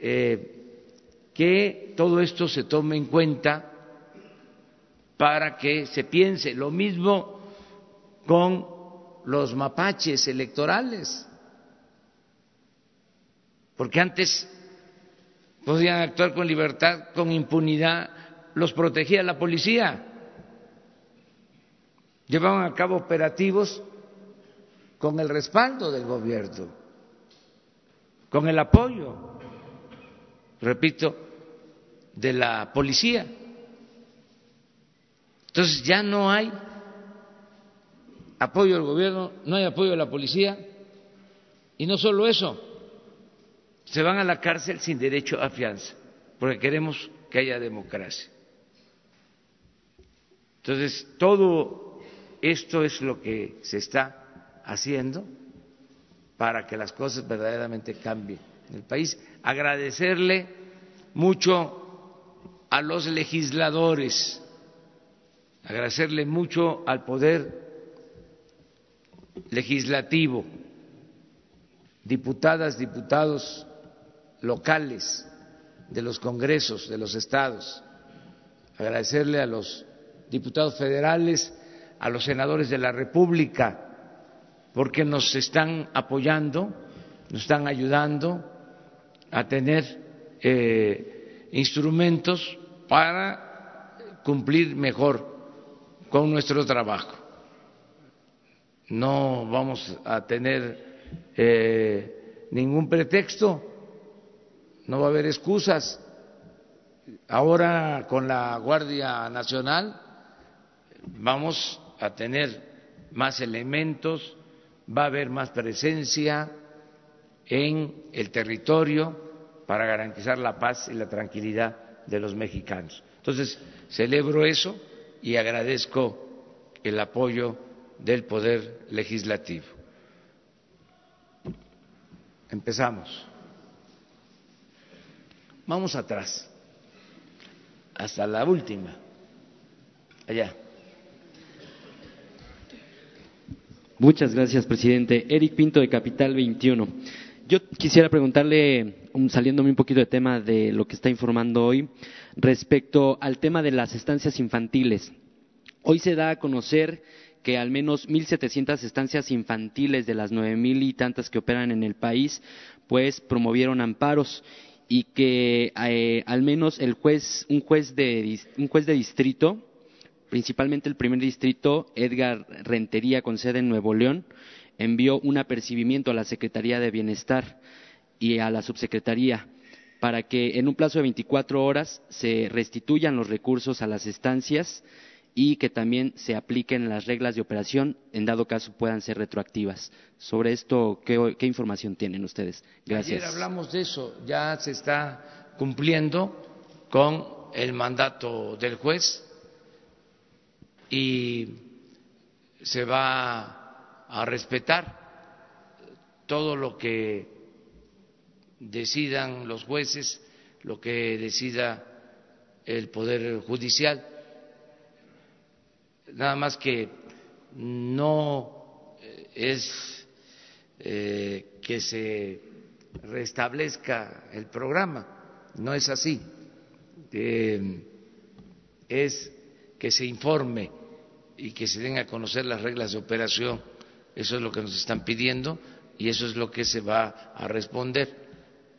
[0.01, 3.76] eh, que todo esto se tome en cuenta
[5.17, 7.41] para que se piense lo mismo
[8.27, 8.67] con
[9.25, 11.27] los mapaches electorales,
[13.77, 14.49] porque antes
[15.65, 18.11] podían actuar con libertad, con impunidad,
[18.55, 20.13] los protegía la policía
[22.27, 23.83] llevaban a cabo operativos
[24.99, 26.69] con el respaldo del gobierno,
[28.31, 29.39] con el apoyo,
[30.61, 31.15] repito,
[32.15, 33.27] de la policía.
[35.57, 36.53] Entonces ya no hay
[38.39, 40.59] apoyo del gobierno, no hay apoyo de la policía
[41.79, 42.61] y no solo eso,
[43.85, 45.95] se van a la cárcel sin derecho a fianza,
[46.39, 48.29] porque queremos que haya democracia.
[50.59, 52.01] Entonces, todo
[52.43, 55.25] esto es lo que se está haciendo
[56.37, 59.19] para que las cosas verdaderamente cambien en el país.
[59.43, 60.49] Agradecerle
[61.15, 62.21] mucho
[62.69, 64.43] a los legisladores,
[65.67, 67.67] agradecerle mucho al poder
[69.51, 70.45] legislativo,
[72.05, 73.67] diputadas, diputados
[74.41, 75.27] locales
[75.91, 77.83] de los congresos de los estados,
[78.79, 79.85] agradecerle a los
[80.31, 81.53] diputados federales
[81.99, 83.83] a los senadores de la República
[84.75, 86.71] porque nos están apoyando,
[87.31, 88.45] nos están ayudando
[89.31, 95.36] a tener eh, instrumentos para cumplir mejor
[96.09, 97.15] con nuestro trabajo.
[98.89, 100.97] No vamos a tener
[101.37, 103.63] eh, ningún pretexto,
[104.87, 106.01] no va a haber excusas.
[107.29, 110.01] Ahora con la Guardia Nacional
[111.07, 114.37] vamos a tener más elementos,
[114.97, 116.51] va a haber más presencia
[117.47, 123.03] en el territorio para garantizar la paz y la tranquilidad de los mexicanos.
[123.19, 124.77] Entonces, celebro eso
[125.23, 126.27] y agradezco
[126.83, 127.57] el apoyo
[127.99, 129.65] del Poder Legislativo.
[132.51, 133.27] Empezamos.
[135.67, 136.49] Vamos atrás,
[137.93, 138.97] hasta la última,
[140.29, 140.55] allá.
[143.99, 145.27] Muchas gracias, presidente.
[145.29, 146.87] Eric Pinto, de Capital 21.
[147.49, 151.89] Yo quisiera preguntarle, saliéndome un poquito de tema de lo que está informando hoy,
[152.37, 155.13] respecto al tema de las estancias infantiles.
[155.83, 157.03] Hoy se da a conocer
[157.43, 161.95] que al menos 1.700 estancias infantiles de las 9.000 y tantas que operan en el
[161.95, 162.43] país,
[162.89, 164.43] pues promovieron amparos
[164.89, 169.65] y que eh, al menos el juez, un juez de, un juez de distrito,
[170.29, 174.25] principalmente el primer distrito, Edgar Rentería, con sede en Nuevo León,
[174.79, 177.61] envió un apercibimiento a la Secretaría de Bienestar
[178.19, 179.47] y a la Subsecretaría
[180.01, 184.85] para que en un plazo de 24 horas se restituyan los recursos a las estancias
[185.35, 189.93] y que también se apliquen las reglas de operación, en dado caso puedan ser retroactivas.
[190.17, 192.65] Sobre esto, ¿qué, información tienen ustedes?
[192.87, 193.23] Gracias.
[193.23, 196.43] Ayer hablamos de eso, ya se está cumpliendo
[196.91, 199.23] con el mandato del juez
[200.89, 201.49] y
[202.63, 205.01] se va a respetar
[206.27, 207.36] todo lo que
[208.59, 210.21] decidan los jueces,
[210.63, 211.85] lo que decida
[212.65, 214.05] el Poder Judicial.
[216.13, 216.89] Nada más que
[217.55, 220.07] no eh, es
[220.79, 222.41] eh, que se
[223.03, 226.21] restablezca el programa, no es así,
[227.13, 227.83] eh,
[228.89, 229.33] es
[229.79, 230.71] que se informe
[231.37, 233.61] y que se den a conocer las reglas de operación,
[234.15, 235.59] eso es lo que nos están pidiendo
[235.99, 238.26] y eso es lo que se va a responder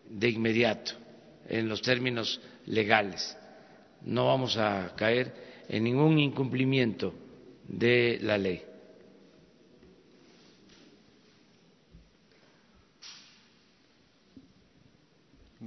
[0.09, 0.93] de inmediato
[1.47, 3.37] en los términos legales.
[4.03, 5.33] No vamos a caer
[5.67, 7.13] en ningún incumplimiento
[7.67, 8.63] de la ley.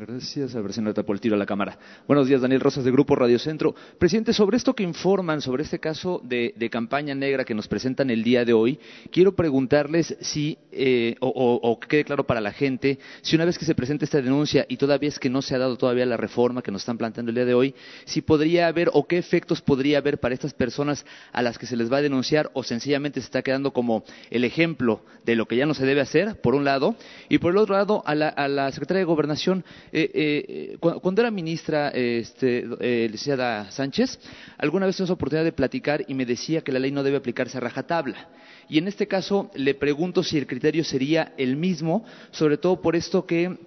[0.00, 1.78] Gracias al presidente por el tiro a la cámara.
[2.08, 3.74] Buenos días, Daniel Rosas de Grupo Radio Centro.
[3.98, 8.24] Presidente, sobre esto que informan, sobre este caso de, campaña negra que nos presentan el
[8.24, 8.78] día de hoy,
[9.12, 13.66] quiero preguntarles si, eh, o, que quede claro para la gente, si una vez que
[13.66, 16.62] se presente esta denuncia y todavía es que no se ha dado todavía la reforma
[16.62, 17.74] que nos están planteando el día de hoy,
[18.06, 21.76] si podría haber o qué efectos podría haber para estas personas a las que se
[21.76, 25.56] les va a denunciar o sencillamente se está quedando como el ejemplo de lo que
[25.56, 26.96] ya no se debe hacer, por un lado,
[27.28, 31.20] y por el otro lado, a la, a la Secretaria de Gobernación, eh, eh, cuando,
[31.20, 34.18] era ministra este, eh, licenciada Sánchez,
[34.58, 37.58] alguna vez la oportunidad de platicar y me decía que la ley no debe aplicarse
[37.58, 38.28] a rajatabla.
[38.68, 42.94] Y en este caso le pregunto si el criterio sería el mismo, sobre todo por
[42.94, 43.58] esto que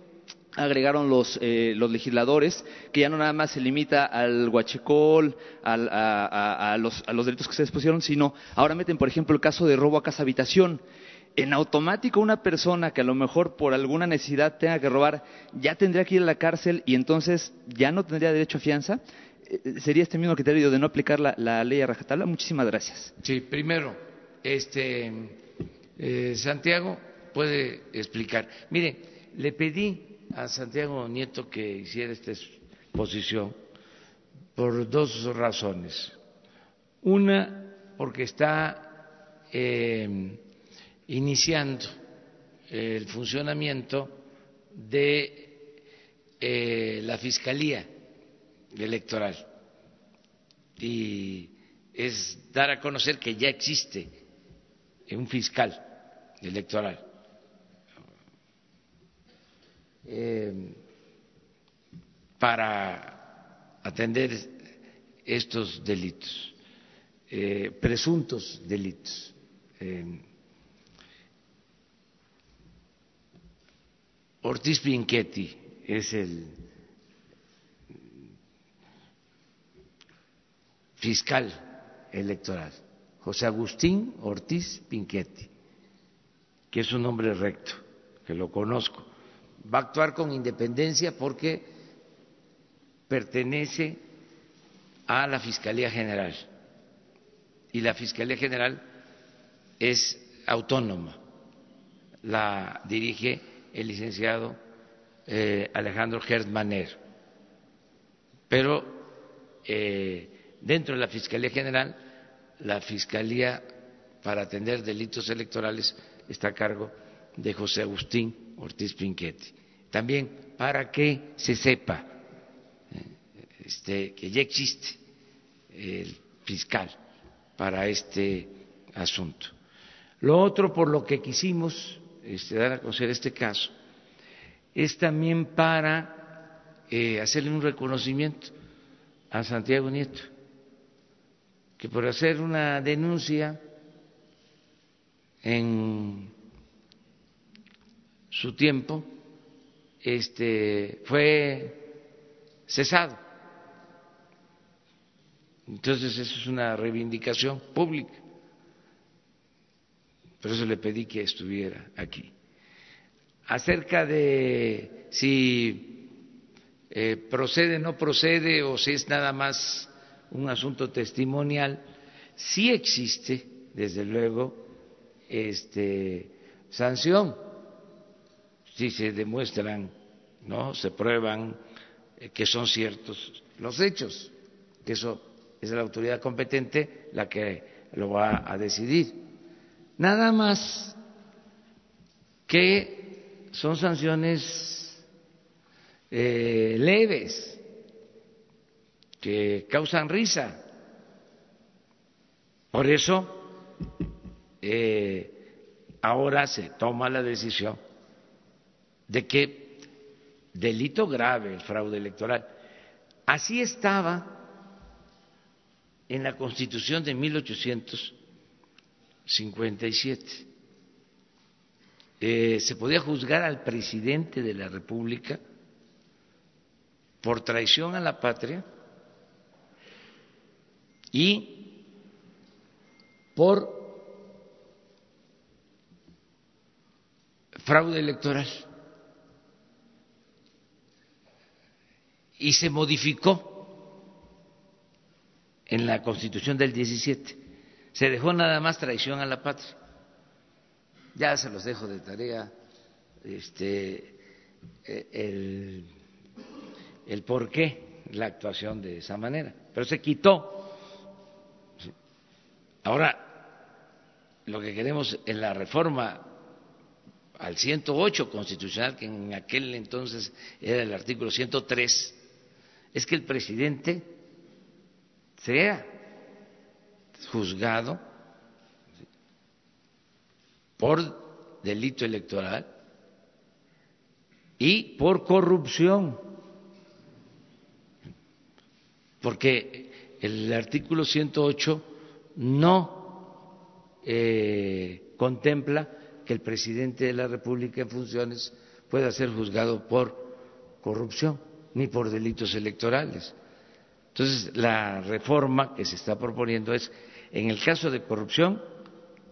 [0.56, 7.04] agregaron los, los legisladores, que ya no nada más se limita al huachecol, a, los,
[7.06, 9.98] a los delitos que se expusieron, sino ahora meten, por ejemplo, el caso de robo
[9.98, 10.80] a casa habitación
[11.36, 15.76] en automático una persona que a lo mejor por alguna necesidad tenga que robar ya
[15.76, 19.00] tendría que ir a la cárcel y entonces ya no tendría derecho a fianza.
[19.48, 22.26] Eh, ¿Sería este mismo criterio de no aplicar la, ley a rajatabla?
[22.26, 23.14] Muchísimas gracias.
[23.24, 23.96] Sí, primero,
[24.44, 25.12] este,
[25.98, 26.98] eh, Santiago
[27.34, 28.48] puede explicar.
[28.70, 28.98] Mire,
[29.38, 30.02] le pedí
[30.36, 33.54] a Santiago Nieto que hiciera esta exposición
[34.56, 36.12] por dos razones.
[37.02, 40.38] Una, porque está eh,
[41.14, 41.86] iniciando
[42.70, 44.10] el funcionamiento
[44.74, 45.76] de
[46.40, 47.86] eh, la Fiscalía
[48.76, 49.36] Electoral
[50.80, 51.50] y
[51.94, 54.10] es dar a conocer que ya existe
[55.12, 55.72] un fiscal
[56.42, 57.00] electoral.
[60.06, 60.74] Eh,
[62.40, 64.32] para atender
[65.24, 66.56] estos delitos,
[67.30, 69.34] eh, presuntos delitos.
[74.44, 76.46] Ortiz Pinchetti es el
[80.96, 82.72] fiscal electoral,
[83.22, 85.50] José Agustín Ortiz Pinchetti,
[86.70, 87.72] que es un hombre recto,
[88.26, 89.06] que lo conozco.
[89.74, 91.64] Va a actuar con independencia porque
[93.08, 93.98] pertenece
[95.08, 96.36] a la Fiscalía General
[97.72, 98.82] y la Fiscalía General
[99.80, 101.18] es autónoma,
[102.24, 104.56] la dirige el licenciado
[105.26, 106.98] eh, Alejandro Gertmaner.
[108.48, 108.86] Pero
[109.66, 111.96] eh, dentro de la Fiscalía General,
[112.60, 113.64] la Fiscalía
[114.22, 115.96] para atender delitos electorales
[116.30, 116.92] está a cargo
[117.36, 119.54] de José Agustín Ortiz Pinchetti.
[119.90, 122.06] también para que se sepa
[123.64, 125.00] este, que ya existe
[125.72, 126.90] el fiscal
[127.58, 128.48] para este
[128.94, 129.48] asunto.
[130.20, 133.72] Lo otro por lo que quisimos este, dar a conocer este caso
[134.74, 138.48] es también para eh, hacerle un reconocimiento
[139.30, 140.22] a Santiago Nieto,
[141.78, 143.60] que por hacer una denuncia
[145.42, 146.30] en
[148.30, 149.04] su tiempo
[150.02, 152.02] este, fue
[152.66, 153.18] cesado.
[155.68, 158.23] Entonces eso es una reivindicación pública.
[160.44, 162.34] Por eso le pedí que estuviera aquí.
[163.48, 166.10] Acerca de si
[166.90, 169.90] eh, procede, no procede o si es nada más
[170.32, 171.82] un asunto testimonial,
[172.36, 174.68] sí existe, desde luego,
[175.30, 176.28] este,
[176.70, 177.36] sanción
[178.76, 179.90] si se demuestran,
[180.46, 181.56] no, se prueban
[182.18, 184.30] eh, que son ciertos los hechos,
[184.84, 185.22] que eso
[185.62, 189.24] es la autoridad competente la que lo va a decidir.
[189.98, 190.96] Nada más
[192.48, 195.04] que son sanciones
[196.10, 197.60] eh, leves,
[199.20, 200.64] que causan risa.
[202.70, 203.78] Por eso,
[204.62, 207.78] eh, ahora se toma la decisión
[209.08, 209.80] de que
[210.54, 212.48] delito grave el fraude electoral.
[213.26, 214.26] Así estaba
[216.10, 217.16] en la Constitución de
[219.26, 220.48] 1857.
[222.20, 225.40] Eh, se podía juzgar al presidente de la República
[227.22, 228.64] por traición a la patria
[231.12, 231.86] y
[233.36, 233.84] por
[237.66, 238.48] fraude electoral.
[242.40, 243.52] Y se modificó
[245.66, 247.43] en la Constitución del 17.
[247.94, 249.78] Se dejó nada más traición a la patria.
[251.16, 252.52] Ya se los dejo de tarea
[253.24, 254.16] este,
[254.84, 255.86] eh, el,
[257.06, 259.54] el por qué la actuación de esa manera.
[259.74, 260.76] Pero se quitó.
[262.84, 263.24] Ahora,
[264.46, 266.22] lo que queremos en la reforma
[267.38, 272.16] al 108 constitucional, que en aquel entonces era el artículo 103,
[272.94, 274.04] es que el presidente
[275.38, 275.93] sea
[277.28, 278.00] juzgado
[280.78, 282.68] por delito electoral
[284.58, 286.20] y por corrupción,
[289.22, 291.84] porque el artículo 108
[292.38, 295.90] no eh, contempla
[296.26, 298.54] que el presidente de la República en funciones
[298.90, 300.16] pueda ser juzgado por
[300.82, 301.40] corrupción
[301.74, 303.34] ni por delitos electorales.
[304.10, 306.92] Entonces, la reforma que se está proponiendo es,
[307.34, 308.62] en el caso de corrupción,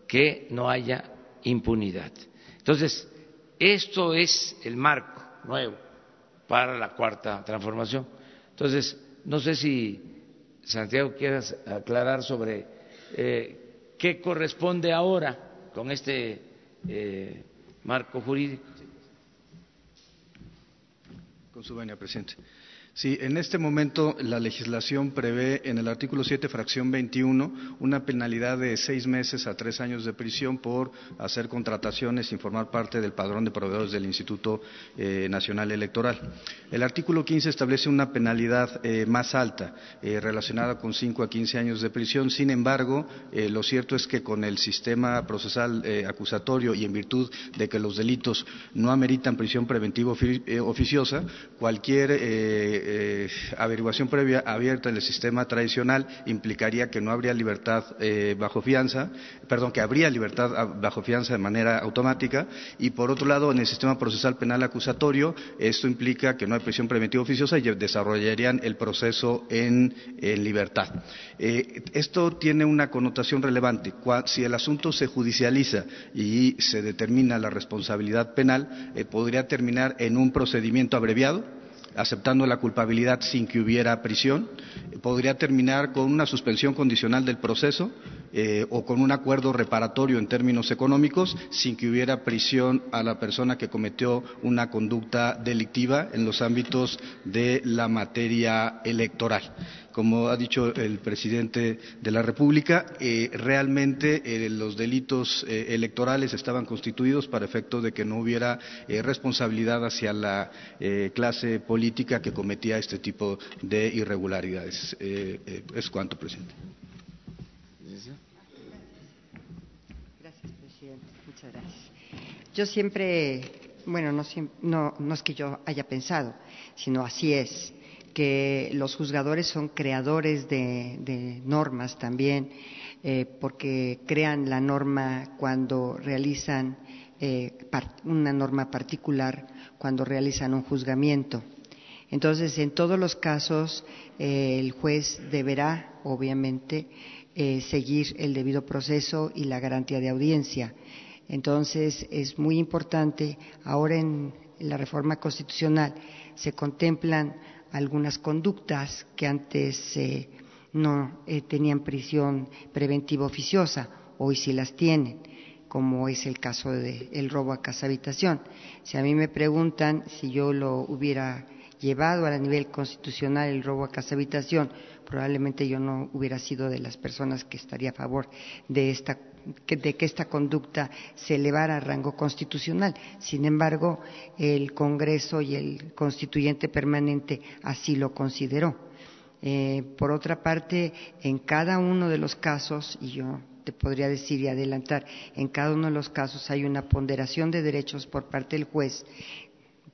[0.08, 1.04] que no haya
[1.44, 2.12] impunidad.
[2.58, 3.08] Entonces,
[3.58, 5.78] esto es el marco nuevo
[6.48, 8.08] para la cuarta transformación.
[8.50, 10.02] Entonces, no sé si
[10.64, 12.66] Santiago quieras aclarar sobre
[13.16, 16.42] eh, qué corresponde ahora con este
[16.88, 17.44] eh,
[17.84, 18.64] marco jurídico.
[21.54, 22.36] Con su venia, presidente.
[23.02, 28.60] Sí, en este momento la legislación prevé en el artículo 7, fracción 21, una penalidad
[28.60, 33.14] de seis meses a tres años de prisión por hacer contrataciones sin formar parte del
[33.14, 34.62] padrón de proveedores del Instituto
[34.96, 36.22] eh, Nacional Electoral.
[36.70, 39.74] El artículo 15 establece una penalidad eh, más alta,
[40.04, 42.30] eh, relacionada con cinco a quince años de prisión.
[42.30, 47.68] Sin embargo, lo cierto es que con el sistema procesal acusatorio y en virtud de
[47.68, 48.46] que los delitos
[48.76, 51.24] no ameritan prisión preventiva oficiosa,
[51.58, 58.36] cualquier eh, averiguación previa abierta en el sistema tradicional implicaría que no habría libertad eh,
[58.38, 59.10] bajo fianza,
[59.48, 62.48] perdón, que habría libertad ah, bajo fianza de manera automática
[62.80, 66.62] y por otro lado en el sistema procesal penal acusatorio esto implica que no hay
[66.62, 71.04] prisión preventiva oficiosa y desarrollarían el proceso en, libertad.
[71.40, 73.94] Eh, esto tiene una connotación relevante.
[74.26, 80.32] Si el asunto se judicializa y se determina la responsabilidad penal, podría terminar en un
[80.32, 81.61] procedimiento abreviado
[81.96, 84.50] aceptando la culpabilidad sin que hubiera prisión,
[85.02, 87.92] podría terminar con una suspensión condicional del proceso
[88.34, 93.20] eh, o con un acuerdo reparatorio en términos económicos sin que hubiera prisión a la
[93.20, 99.42] persona que cometió una conducta delictiva en los ámbitos de la materia electoral.
[99.92, 106.66] Como ha dicho el presidente de la República, eh, realmente eh, los delitos electorales estaban
[106.66, 110.52] constituidos para efecto de que no hubiera responsabilidad hacia la
[111.14, 114.96] clase política que cometía este tipo de irregularidades.
[115.00, 116.54] es cuanto, presidente.
[122.54, 123.42] Yo siempre,
[123.86, 126.34] bueno, no, no, es que yo haya pensado,
[126.76, 127.74] sino así es,
[128.14, 132.50] que los juzgadores son creadores de, normas también,
[133.04, 136.78] eh, porque crean la norma cuando realizan
[137.20, 137.58] eh,
[138.06, 139.48] una norma particular,
[139.78, 141.44] cuando realizan un juzgamiento.
[142.10, 143.86] Entonces, en todos los casos,
[144.20, 146.88] eh, el juez deberá, obviamente,
[147.34, 150.76] seguir el debido proceso y la garantía de audiencia.
[151.30, 155.94] Entonces, es muy importante, ahora en la reforma constitucional
[156.36, 157.36] se contemplan
[157.72, 160.30] algunas conductas que antes eh,
[160.74, 165.20] no eh, tenían prisión preventiva oficiosa, hoy sí las tienen,
[165.68, 168.42] como es el caso del robo a casa habitación.
[168.84, 171.48] Si a mí me preguntan si yo lo hubiera
[171.80, 174.70] llevado a nivel constitucional el robo a casa habitación,
[175.06, 178.30] probablemente yo no hubiera sido de las personas que estaría a favor
[178.68, 179.18] de esta
[179.68, 182.94] de que esta conducta se elevara a rango constitucional.
[183.20, 184.00] Sin embargo,
[184.38, 188.76] el Congreso y el constituyente permanente así lo consideró.
[189.42, 194.40] Eh, por otra parte, en cada uno de los casos, y yo te podría decir
[194.40, 198.56] y adelantar, en cada uno de los casos hay una ponderación de derechos por parte
[198.56, 199.06] del juez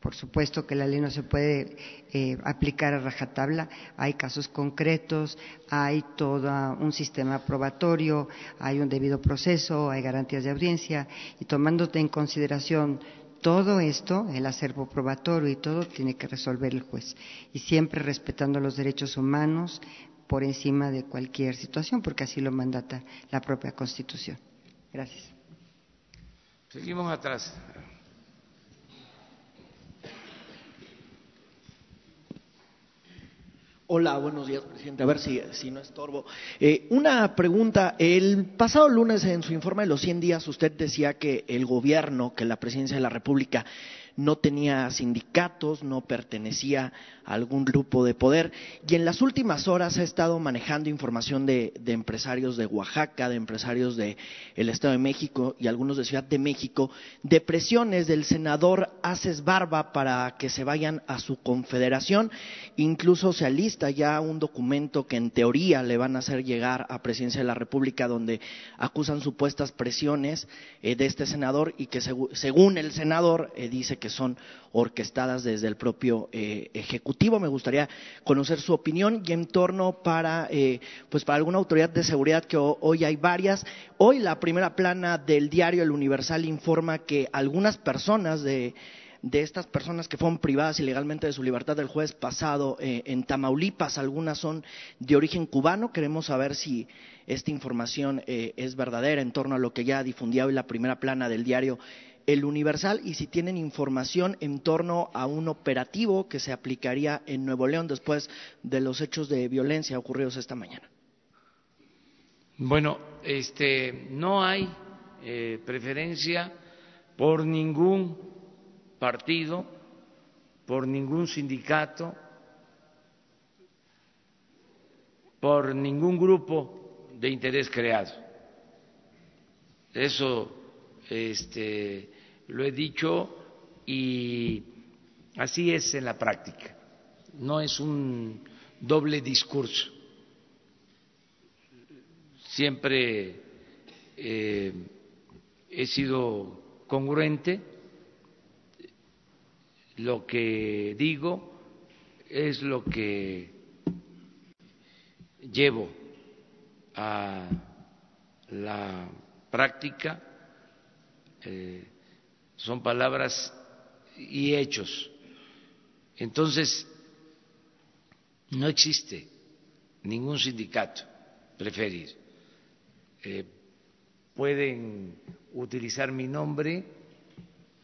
[0.02, 1.76] por supuesto que la ley no se puede
[2.14, 3.68] eh, aplicar a rajatabla,
[3.98, 5.38] hay casos concretos,
[5.70, 8.28] hay todo un sistema probatorio,
[8.60, 11.08] hay un debido proceso, hay garantías de audiencia
[11.40, 13.00] y tomándote en consideración
[13.42, 17.16] todo esto, el acervo probatorio y todo, tiene que resolver el juez.
[17.54, 19.82] Y siempre respetando los derechos humanos
[20.28, 24.38] por encima de cualquier situación, porque así lo mandata la propia Constitución.
[24.92, 25.32] Gracias.
[26.70, 27.54] Seguimos atrás.
[33.90, 35.02] Hola, buenos días, presidente.
[35.04, 36.26] A ver si, si no estorbo.
[36.60, 37.96] Eh, una pregunta.
[37.98, 42.36] El pasado lunes, en su informe de los 100 días, usted decía que el gobierno,
[42.36, 43.66] que la presidencia de la República
[44.18, 46.92] no tenía sindicatos, no pertenecía
[47.24, 48.52] a algún grupo de poder
[48.88, 53.96] y en las últimas horas ha estado manejando información de, empresarios de Oaxaca, de empresarios
[53.96, 54.16] del
[54.56, 56.90] Estado de México y algunos de Ciudad de México,
[57.22, 62.32] de presiones del senador Aces Barba para que se vayan a su confederación.
[62.76, 67.04] Incluso se alista ya un documento que en teoría le van a hacer llegar a
[67.04, 68.42] Presidencia de la República donde
[68.78, 70.48] acusan supuestas presiones
[70.82, 74.38] eh, de este senador y que según el senador eh, dice que son
[74.72, 77.40] orquestadas desde el propio eh, Ejecutivo.
[77.40, 77.90] Me gustaría
[78.24, 80.80] conocer su opinión y en torno para, eh,
[81.10, 83.66] pues para alguna autoridad de seguridad que hoy hay varias.
[83.98, 88.76] Hoy la primera plana del diario El Universal informa que algunas personas de
[89.24, 93.24] de estas personas que fueron privadas ilegalmente de su libertad del jueves pasado eh, en
[93.24, 93.98] Tamaulipas.
[93.98, 94.64] Algunas son
[95.00, 95.92] de origen cubano.
[95.92, 96.88] Queremos saber si
[97.26, 101.28] esta información es verdadera en torno a lo que ya difundía hoy la primera plana
[101.28, 101.78] del diario
[102.28, 107.46] el Universal y si tienen información en torno a un operativo que se aplicaría en
[107.46, 108.30] Nuevo León después
[108.62, 110.90] de los hechos de violencia ocurridos esta mañana.
[112.58, 114.68] Bueno, este, no hay
[115.24, 116.52] eh, preferencia
[117.16, 118.18] por ningún
[119.00, 119.66] partido,
[120.66, 122.14] por ningún sindicato,
[125.40, 128.12] por ningún grupo de interés creado.
[129.94, 130.52] Eso
[131.10, 132.17] este,
[132.48, 133.30] lo he dicho
[133.86, 134.64] y
[135.38, 136.76] así es en la práctica.
[137.34, 138.42] No es un
[138.80, 139.92] doble discurso.
[142.50, 143.42] Siempre
[144.16, 144.74] eh,
[145.70, 147.62] he sido congruente.
[149.98, 151.60] Lo que digo
[152.30, 153.52] es lo que
[155.52, 155.90] llevo
[156.96, 157.50] a
[158.50, 159.10] la
[159.50, 160.22] práctica.
[161.44, 161.97] Eh,
[162.58, 163.54] son palabras
[164.18, 165.10] y hechos.
[166.18, 166.86] Entonces,
[168.50, 169.28] no existe
[170.04, 171.04] ningún sindicato
[171.58, 172.14] preferir.
[173.24, 173.46] Eh,
[174.36, 175.16] pueden
[175.54, 176.84] utilizar mi nombre,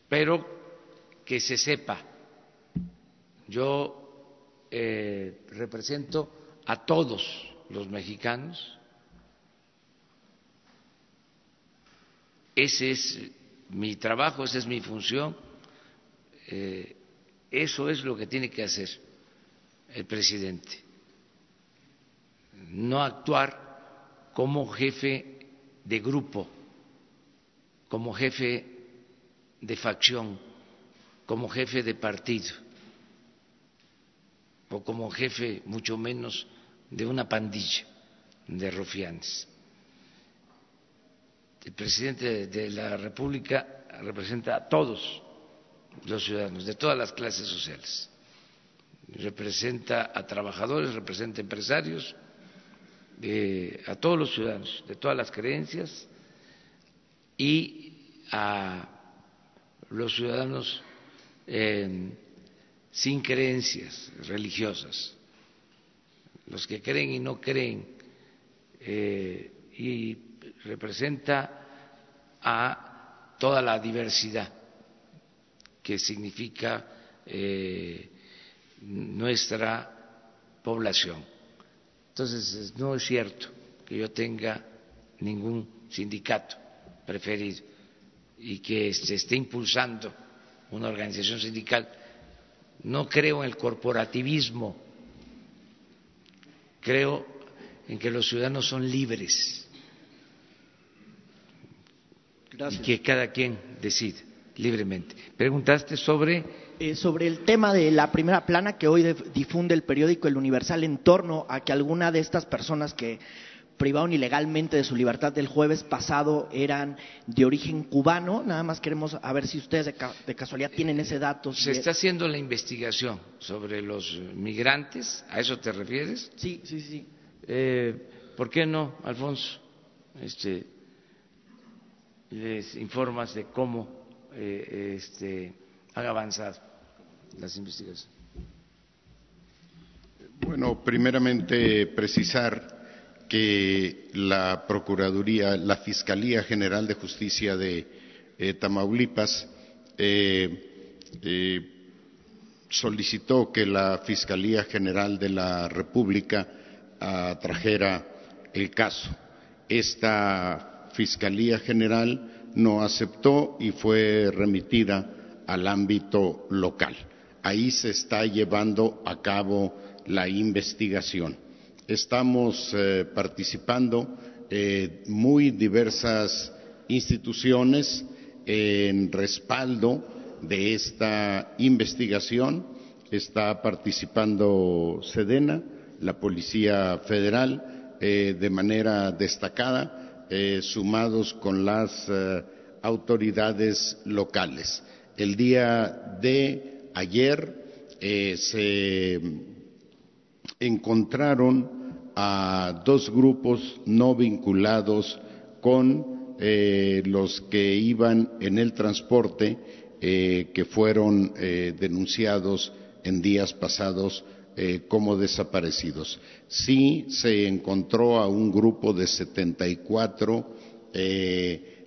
[0.09, 0.45] pero
[1.26, 2.01] que se sepa.
[3.47, 7.24] Yo eh, represento a todos
[7.69, 8.78] los mexicanos,
[12.55, 13.19] Ese es
[13.74, 15.36] mi trabajo, esa es mi función.
[16.47, 16.95] Eh,
[17.51, 18.89] eso es lo que tiene que hacer
[19.93, 20.84] el presidente.
[22.69, 25.39] No actuar como jefe
[25.84, 26.47] de grupo,
[27.88, 28.65] como jefe
[29.61, 30.39] de facción,
[31.26, 32.55] como jefe de partido
[34.69, 36.47] o como jefe mucho menos
[36.89, 37.86] de una pandilla
[38.47, 39.47] de rufianes.
[41.64, 45.22] El presidente de la República representa a todos
[46.05, 48.09] los ciudadanos, de todas las clases sociales.
[49.07, 52.16] Representa a trabajadores, representa a empresarios,
[53.88, 56.07] a todos los ciudadanos, de todas las creencias
[57.38, 57.93] y
[58.32, 58.89] a
[59.89, 60.84] los ciudadanos
[62.91, 65.16] sin creencias religiosas,
[66.47, 67.86] los que creen y no creen,
[68.82, 70.16] eh, y
[70.64, 74.51] representa a toda la diversidad
[75.82, 76.86] que significa
[77.26, 78.09] eh,
[78.82, 81.24] nuestra población.
[82.09, 83.47] Entonces, no es cierto
[83.86, 84.64] que yo tenga
[85.20, 86.55] ningún sindicato
[87.05, 87.64] preferido
[88.39, 90.14] y que se esté impulsando
[90.72, 91.88] una organización sindical.
[92.84, 94.76] No creo en el corporativismo,
[96.80, 97.26] creo
[97.88, 99.62] en que los ciudadanos son libres
[102.72, 104.20] y que cada quien decide
[104.56, 105.16] libremente.
[105.36, 106.43] Preguntaste sobre
[106.80, 110.84] eh, sobre el tema de la primera plana que hoy difunde el periódico El Universal
[110.84, 113.20] en torno a que alguna de estas personas que
[113.78, 116.97] privaron ilegalmente de su libertad del jueves pasado eran
[117.28, 118.43] de origen cubano.
[118.43, 119.93] Nada más queremos a ver si ustedes
[120.26, 121.54] de, casualidad tienen ese dato.
[121.54, 125.24] Se está haciendo la investigación sobre los migrantes.
[125.30, 126.32] ¿A eso te refieres?
[126.36, 127.06] Sí, sí, sí.
[127.47, 129.60] Eh, ¿Por qué no, Alfonso?
[130.22, 130.66] Este,
[132.34, 133.88] les informas de cómo
[134.34, 135.53] eh, este,
[135.93, 136.59] han avanzado
[137.39, 138.07] las investigaciones?
[140.41, 142.73] Bueno, primeramente precisar
[143.29, 147.88] que la Procuraduría, la Fiscalía General de Justicia de
[148.38, 149.47] eh, Tamaulipas
[149.97, 151.61] eh, eh,
[152.69, 156.47] solicitó que la Fiscalía General de la República
[157.41, 158.05] trajera
[158.53, 159.09] el caso.
[159.67, 165.10] Esta Fiscalía General no aceptó y fue remitida
[165.48, 166.96] al ámbito local.
[167.41, 169.76] Ahí se está llevando a cabo
[170.06, 171.38] la investigación.
[171.88, 174.18] Estamos eh, participando
[174.50, 176.54] eh, muy diversas
[176.88, 178.06] instituciones
[178.46, 180.04] en respaldo
[180.41, 182.66] de esta investigación.
[183.12, 185.62] Está participando Sedena,
[186.00, 190.03] la Policía Federal, eh, de manera destacada,
[190.61, 192.09] sumados con las
[192.84, 194.84] autoridades locales.
[195.17, 197.63] El día de ayer
[197.99, 199.19] eh, se
[200.59, 205.19] encontraron a dos grupos no vinculados
[205.61, 209.57] con eh, los que iban en el transporte
[210.01, 214.24] eh, que fueron denunciados en días pasados
[214.88, 216.20] como desaparecidos.
[216.47, 220.56] Sí se encontró a un grupo de 74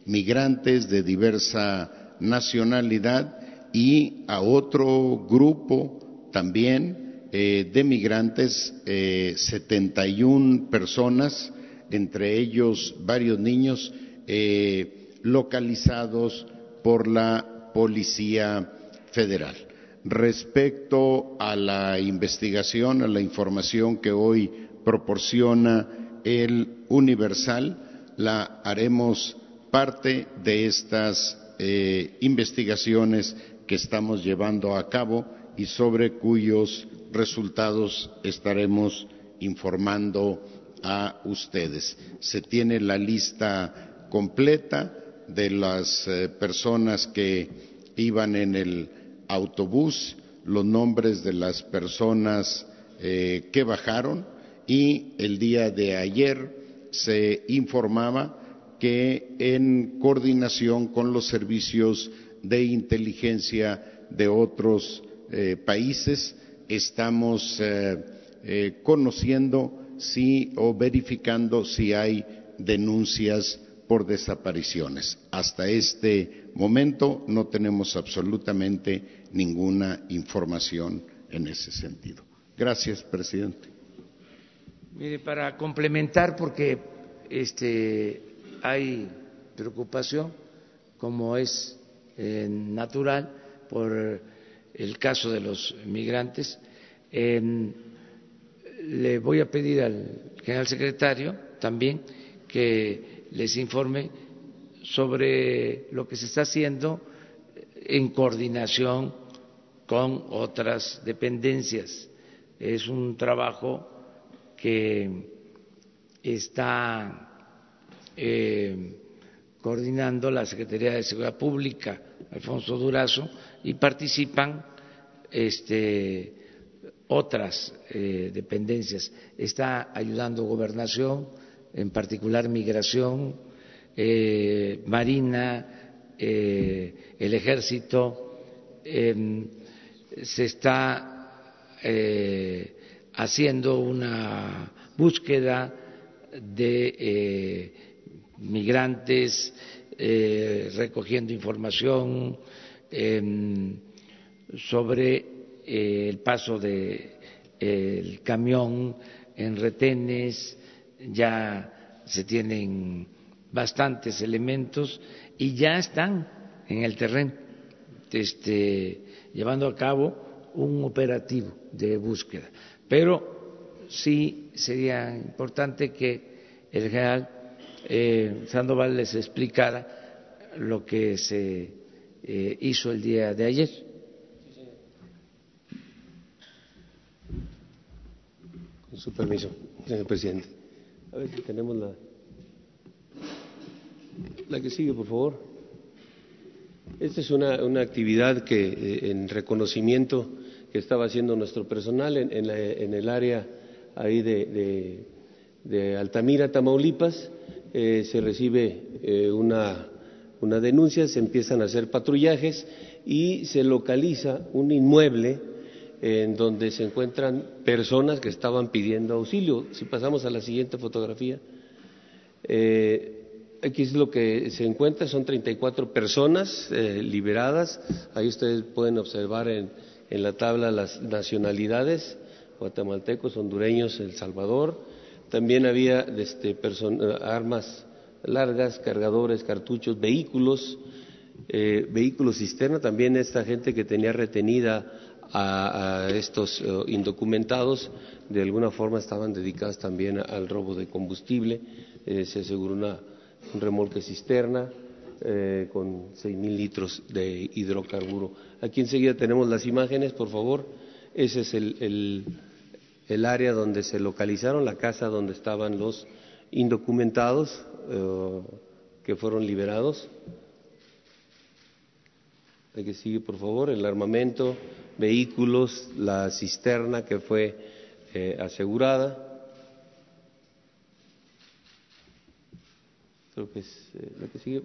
[0.07, 3.39] migrantes de diversa nacionalidad
[3.73, 11.53] y a otro grupo también eh, de migrantes, eh, 71 personas,
[11.91, 13.93] entre ellos varios niños
[14.27, 16.47] eh, localizados
[16.83, 18.73] por la Policía
[19.13, 19.66] Federal.
[20.09, 29.37] Respecto a la investigación, a la información que hoy proporciona el Universal, la haremos
[29.73, 33.35] parte de estas eh, investigaciones
[33.67, 35.27] que estamos llevando a cabo
[35.57, 39.09] y sobre cuyos resultados estaremos
[39.41, 40.41] informando
[40.85, 41.99] a ustedes.
[42.21, 44.97] Se tiene la lista completa
[45.27, 47.51] de las eh, personas que
[47.97, 48.89] iban en el
[49.29, 52.67] autobús, los nombres de las personas
[53.01, 54.27] eh, que bajaron
[54.67, 62.11] y el día de ayer se informaba que en coordinación con los servicios
[62.43, 66.37] de inteligencia de otros eh, países
[66.69, 72.25] estamos eh, conociendo si o verificando si hay
[72.59, 73.59] denuncias
[73.89, 75.19] por desapariciones.
[75.31, 82.25] Hasta este momento no tenemos absolutamente ninguna información en ese sentido.
[82.57, 83.69] Gracias, presidente.
[84.95, 86.79] Mire, para complementar, porque
[87.29, 88.23] este,
[88.63, 89.09] hay
[89.55, 90.33] preocupación
[90.99, 91.79] como es
[92.17, 93.31] eh, natural
[93.69, 94.23] por
[94.75, 96.59] el caso de los migrantes.
[97.13, 97.75] le
[99.19, 102.01] voy a pedir al general secretario también
[102.47, 104.11] que les informe
[104.83, 107.01] sobre lo que se está haciendo
[107.75, 109.15] en coordinación
[109.87, 112.09] con otras dependencias.
[112.59, 113.87] Es un trabajo
[114.57, 115.29] que
[116.23, 117.53] está
[118.17, 118.97] eh,
[119.61, 122.01] coordinando la Secretaría de Seguridad Pública,
[122.33, 123.29] Alfonso Durazo,
[123.65, 124.65] y participan
[125.31, 126.33] este,
[127.09, 129.13] otras eh, dependencias.
[129.37, 131.29] Está ayudando gobernación,
[131.77, 133.37] en particular migración,
[133.95, 138.23] eh, marina, eh, el ejército.
[138.83, 139.47] Em,
[140.23, 141.13] se está
[143.15, 145.73] haciendo una búsqueda
[146.33, 147.73] de
[148.39, 149.53] migrantes,
[150.77, 152.39] recogiendo información
[152.91, 153.77] em,
[154.57, 155.25] sobre
[155.67, 158.97] el paso del camión
[159.37, 160.57] en retenes,
[161.13, 163.07] ya se tienen
[163.53, 165.01] bastantes elementos
[165.39, 166.29] y ya están
[166.69, 167.33] en el terreno
[168.13, 169.01] este,
[169.35, 172.49] llevando a cabo un operativo de búsqueda.
[172.89, 176.37] Pero sí sería importante que
[176.73, 177.29] el general
[177.89, 181.71] eh, Sandoval les explicara lo que se
[182.23, 183.87] eh, hizo el día de ayer
[188.97, 189.51] su permiso,
[189.87, 190.56] señor presidente.
[191.17, 191.93] A ver si tenemos la,
[194.51, 195.41] la que sigue, por favor.
[197.01, 200.29] Esta es una, una actividad que, eh, en reconocimiento
[200.71, 203.47] que estaba haciendo nuestro personal en, en, el área
[203.95, 205.07] ahí de,
[205.65, 207.31] de, Altamira, Tamaulipas.
[207.73, 209.89] Eh, se recibe eh, una,
[210.43, 212.67] una denuncia, se empiezan a hacer patrullajes
[213.07, 215.41] y se localiza un inmueble
[216.01, 219.67] en donde se encuentran personas que estaban pidiendo auxilio.
[219.73, 221.39] Si pasamos a la siguiente fotografía,
[222.45, 223.23] eh,
[223.63, 227.81] aquí es lo que se encuentra, son 34 personas eh, liberadas.
[228.15, 229.71] Ahí ustedes pueden observar en,
[230.11, 232.17] en, la tabla las nacionalidades,
[232.59, 234.79] guatemaltecos, hondureños, El Salvador.
[235.31, 236.57] También había este,
[237.23, 237.85] armas
[238.23, 240.79] largas, cargadores, cartuchos, vehículos,
[241.49, 247.91] eh, vehículos cisterna, también esta gente que tenía retenida a, estos eh, indocumentados,
[248.29, 251.61] de alguna forma estaban dedicadas también al robo de combustible.
[252.05, 254.71] Eh, se aseguró un remolque cisterna
[255.21, 258.33] eh, con seis mil litros de hidrocarburo.
[258.61, 260.67] Aquí enseguida tenemos las imágenes, por favor.
[261.15, 262.27] Ese es el,
[263.09, 266.07] el, área donde se localizaron, la casa donde estaban los
[266.51, 267.65] indocumentados
[269.03, 270.09] que fueron liberados.
[272.75, 274.55] Hay que sigue, por favor, el armamento,
[274.99, 277.55] vehículos, la cisterna que fue
[278.15, 279.17] eh, asegurada.
[283.35, 284.63] Creo que es eh, lo que sigue.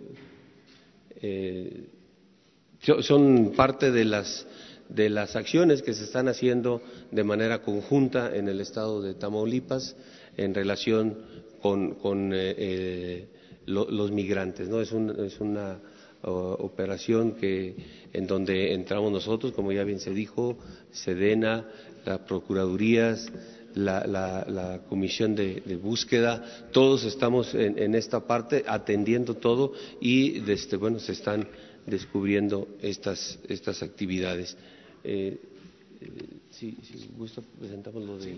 [1.21, 1.88] Eh,
[3.01, 4.47] son parte de las
[4.89, 9.95] de las acciones que se están haciendo de manera conjunta en el estado de Tamaulipas
[10.36, 11.17] en relación
[11.61, 12.34] con, con
[13.65, 14.67] los migrantes.
[14.67, 14.82] ¿no?
[14.82, 15.79] Es, es una
[16.24, 17.76] operación que,
[18.13, 20.57] en donde entramos nosotros, como ya bien se dijo,
[20.91, 21.67] Sedena,
[22.05, 23.32] las Procuradurías,
[23.76, 31.13] la, Comisión de, Búsqueda, todos estamos en, esta parte atendiendo todo y desde, bueno, se
[31.13, 31.47] están
[31.86, 34.55] descubriendo estas, estas actividades.
[35.03, 35.39] Eh,
[36.01, 36.09] eh,
[36.49, 36.78] si,
[37.17, 38.36] gusta, presentamos lo de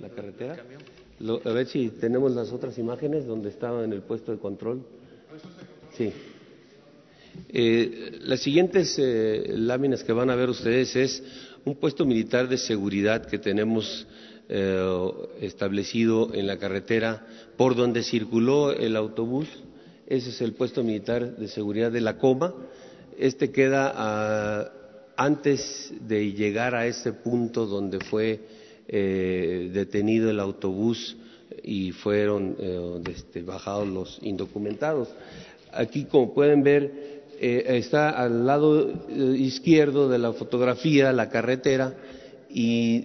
[0.00, 0.64] la carretera.
[1.44, 4.82] a ver si tenemos las otras imágenes donde estaba en el puesto de control.
[5.96, 6.12] Sí.
[7.48, 11.22] Eh, las siguientes eh, láminas que van a ver ustedes es
[11.64, 14.06] un puesto militar de seguridad que tenemos
[14.48, 15.10] eh,
[15.40, 17.26] establecido en la carretera
[17.56, 19.48] por donde circuló el autobús.
[20.06, 22.54] Ese es el puesto militar de seguridad de la Coma.
[23.18, 24.70] Este queda
[25.16, 28.40] antes de llegar a ese punto donde fue
[28.86, 31.16] detenido el autobús
[31.64, 32.56] y fueron
[33.08, 35.08] este, bajados los indocumentados.
[35.72, 41.94] Aquí, como pueden ver, eh, está al lado eh, izquierdo de la fotografía la carretera
[42.48, 43.04] y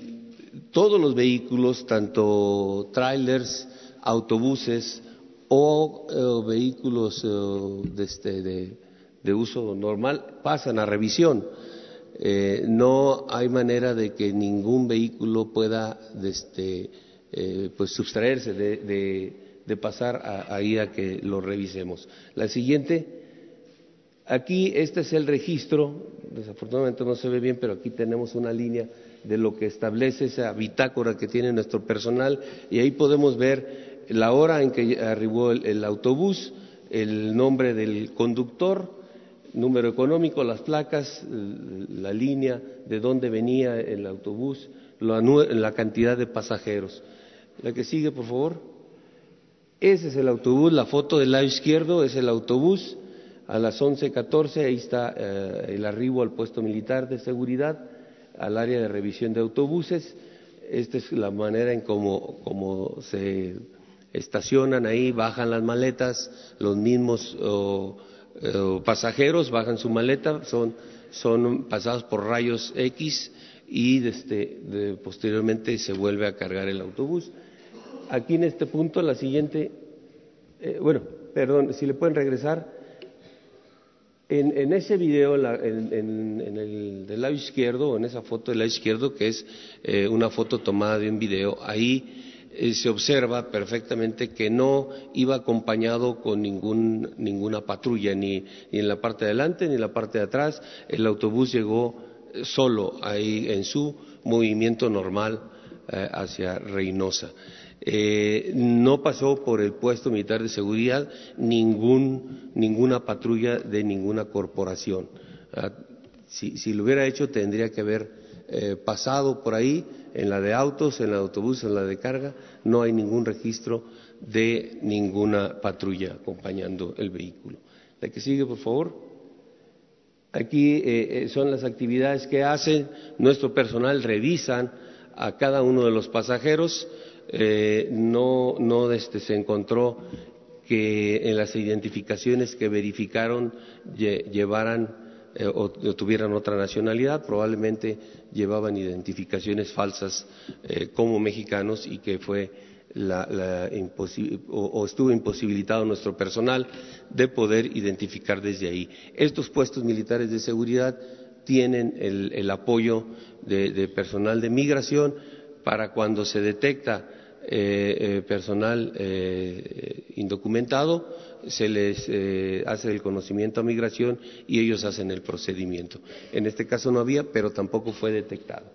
[0.71, 3.67] todos los vehículos, tanto trailers,
[4.01, 5.01] autobuses
[5.49, 7.25] o eh, vehículos
[7.97, 11.45] este, de, uso normal, pasan a revisión.
[12.67, 16.89] no hay manera de que ningún vehículo pueda este,
[17.77, 22.07] pues sustraerse de, pasar ahí a que lo revisemos.
[22.36, 23.20] La siguiente
[24.32, 25.93] Aquí este es el registro,
[26.34, 28.88] desafortunadamente no se ve bien, pero aquí tenemos una línea
[29.25, 34.32] de lo que establece esa bitácora que tiene nuestro personal y ahí podemos ver la
[34.32, 36.53] hora en que arribó el, autobús,
[36.89, 38.89] el nombre del conductor,
[39.51, 44.69] número económico, las placas, la línea de dónde venía el autobús,
[45.01, 47.03] la, cantidad de pasajeros.
[47.61, 48.61] La que sigue, por favor.
[49.82, 52.95] Ese es el autobús, la foto del lado izquierdo es el autobús.
[53.52, 57.78] A las 11.14 ahí está eh, el arribo al puesto militar de seguridad
[58.39, 60.16] al área de revisión de autobuses.
[60.70, 63.58] Esta es la manera en cómo, se
[64.14, 67.38] estacionan ahí, bajan las maletas, los mismos
[68.86, 70.74] pasajeros bajan su maleta, son,
[71.10, 73.34] son pasados por rayos X
[73.68, 77.30] y este, posteriormente se vuelve a cargar el autobús.
[78.10, 79.72] Aquí en este punto, la siguiente,
[80.62, 81.02] eh, bueno,
[81.34, 82.80] perdón, si le pueden regresar,
[84.32, 89.27] en, ese video, en, el del lado izquierdo, en esa foto del lado izquierdo, que
[89.27, 89.45] es
[89.84, 95.36] eh, una foto tomada de un video, ahí eh, se observa perfectamente que no iba
[95.36, 100.19] acompañado con ningún, ninguna patrulla, ni, en la parte de adelante ni en la parte
[100.19, 100.61] de atrás.
[100.88, 102.01] El autobús llegó
[102.34, 105.41] eh, solo ahí en su movimiento normal
[105.88, 107.32] hacia Reynosa.
[107.84, 115.09] Eh, no pasó por el puesto militar de seguridad ninguna patrulla de ninguna corporación.
[115.51, 115.71] Ah,
[116.27, 118.11] si, lo hubiera hecho, tendría que haber
[118.49, 121.97] eh, pasado por ahí, en la de autos, en la de autobús, en la de
[121.97, 122.36] carga.
[122.63, 123.86] No hay ningún registro
[124.19, 127.57] de ninguna patrulla acompañando el vehículo.
[127.99, 128.93] La que sigue, por favor.
[130.34, 132.89] Aquí eh, son las actividades que hacen.
[133.17, 134.71] Nuestro personal revisan
[135.15, 136.88] a cada uno de los pasajeros
[137.32, 139.97] eh, no, no este, se encontró
[140.67, 143.53] que en las identificaciones que verificaron
[143.95, 144.95] llevaran
[145.36, 147.97] eh, o, tuvieran otra nacionalidad, probablemente
[148.34, 150.25] llevaban identificaciones falsas
[150.63, 152.51] eh, como mexicanos y que fue
[152.93, 153.69] la,
[154.49, 156.67] o, estuvo imposibilitado nuestro personal
[157.09, 158.89] de poder identificar desde ahí.
[159.15, 160.99] Estos puestos militares de seguridad
[161.45, 163.05] tienen el, apoyo
[163.41, 165.15] de personal de migración
[165.63, 167.07] para cuando se detecta
[167.44, 171.18] eh, eh, personal eh, indocumentado,
[171.48, 172.08] se les
[172.68, 176.00] hace el conocimiento a migración y ellos hacen el procedimiento.
[176.32, 178.68] En este caso no había, pero tampoco fue detectado.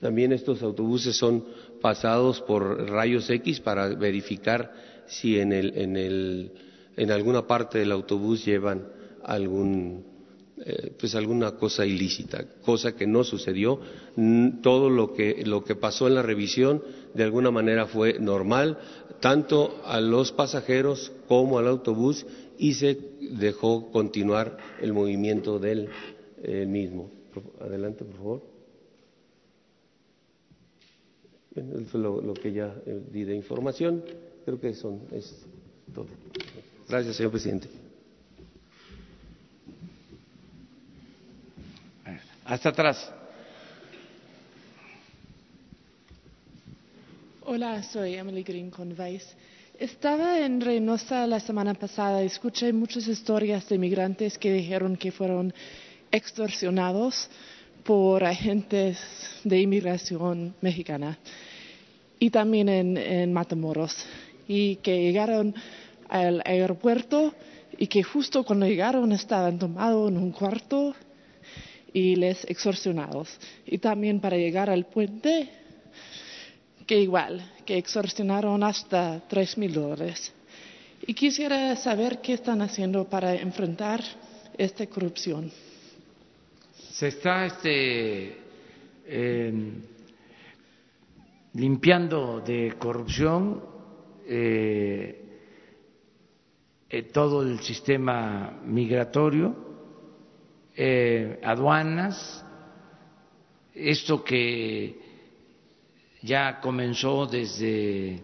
[0.00, 1.44] también estos autobuses son
[1.80, 4.72] pasados por rayos X para verificar
[5.06, 6.50] si en, el, en, el,
[6.96, 8.88] en alguna parte del autobús llevan
[9.22, 10.17] algún
[10.64, 13.80] eh, pues alguna cosa ilícita, cosa que no sucedió.
[14.62, 16.82] Todo lo que, lo que pasó en la revisión
[17.14, 18.78] de alguna manera fue normal,
[19.20, 22.26] tanto a los pasajeros como al autobús,
[22.58, 22.98] y se
[23.38, 25.88] dejó continuar el movimiento del
[26.42, 27.10] eh, mismo.
[27.60, 28.42] Adelante, por favor.
[31.54, 34.02] eso es lo, que ya eh, di de información.
[34.44, 35.46] Creo que son, es
[35.94, 36.06] todo.
[36.88, 37.68] Gracias, señor presidente.
[42.48, 43.12] Hasta atrás.
[47.44, 48.96] Hola, soy Emily Green con.
[49.78, 55.12] Estaba en Reynosa la semana pasada y escuché muchas historias de migrantes que dijeron que
[55.12, 55.52] fueron
[56.10, 57.28] extorsionados
[57.84, 58.98] por agentes
[59.44, 61.18] de inmigración mexicana
[62.18, 64.06] y también en Matamoros
[64.48, 65.54] y que llegaron
[66.08, 67.34] al aeropuerto
[67.76, 70.94] y que justo cuando llegaron estaban tomados en un cuarto
[71.92, 73.28] y les extorsionados.
[73.66, 75.48] Y también para llegar al puente,
[76.86, 80.32] que igual, que extorsionaron hasta tres mil dólares.
[81.06, 84.02] Y quisiera saber qué están haciendo para enfrentar
[84.56, 85.50] esta corrupción.
[86.90, 88.36] Se está este,
[89.06, 89.82] em,
[91.54, 93.62] limpiando de corrupción
[94.26, 95.24] eh,
[96.90, 99.67] eh, todo el sistema migratorio
[100.80, 102.44] eh, aduanas,
[103.74, 104.96] esto que
[106.22, 108.22] ya comenzó desde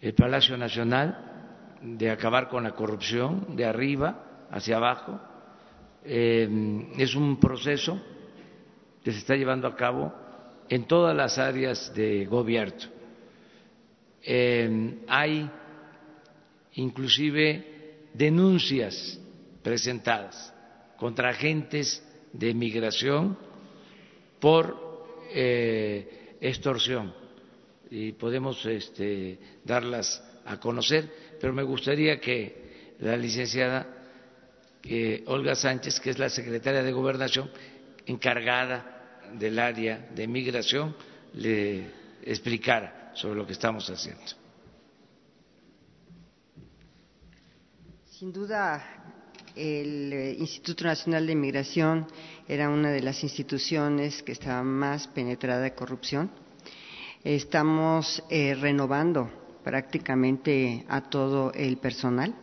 [0.00, 5.20] el Palacio Nacional, de acabar con la corrupción de arriba hacia abajo,
[6.04, 8.00] eh, es un proceso
[9.04, 10.12] que se está llevando a cabo
[10.68, 12.88] en todas las áreas de gobierno.
[14.20, 15.48] Eh, hay
[16.72, 19.20] inclusive denuncias
[19.62, 20.55] presentadas
[20.96, 23.38] contra agentes de migración
[24.40, 24.86] por
[25.30, 27.14] eh, extorsión
[27.90, 33.86] y podemos este, darlas a conocer, pero me gustaría que la licenciada
[34.80, 37.50] que Olga Sánchez, que es la secretaria de Gobernación,
[38.06, 40.94] encargada del área de migración,
[41.34, 41.90] le
[42.22, 44.22] explicara sobre lo que estamos haciendo.
[48.04, 49.14] Sin duda,
[49.56, 52.06] el eh, Instituto Nacional de Migración
[52.46, 56.30] era una de las instituciones que estaba más penetrada de corrupción.
[57.24, 59.30] Estamos eh, renovando
[59.64, 62.34] prácticamente a todo el personal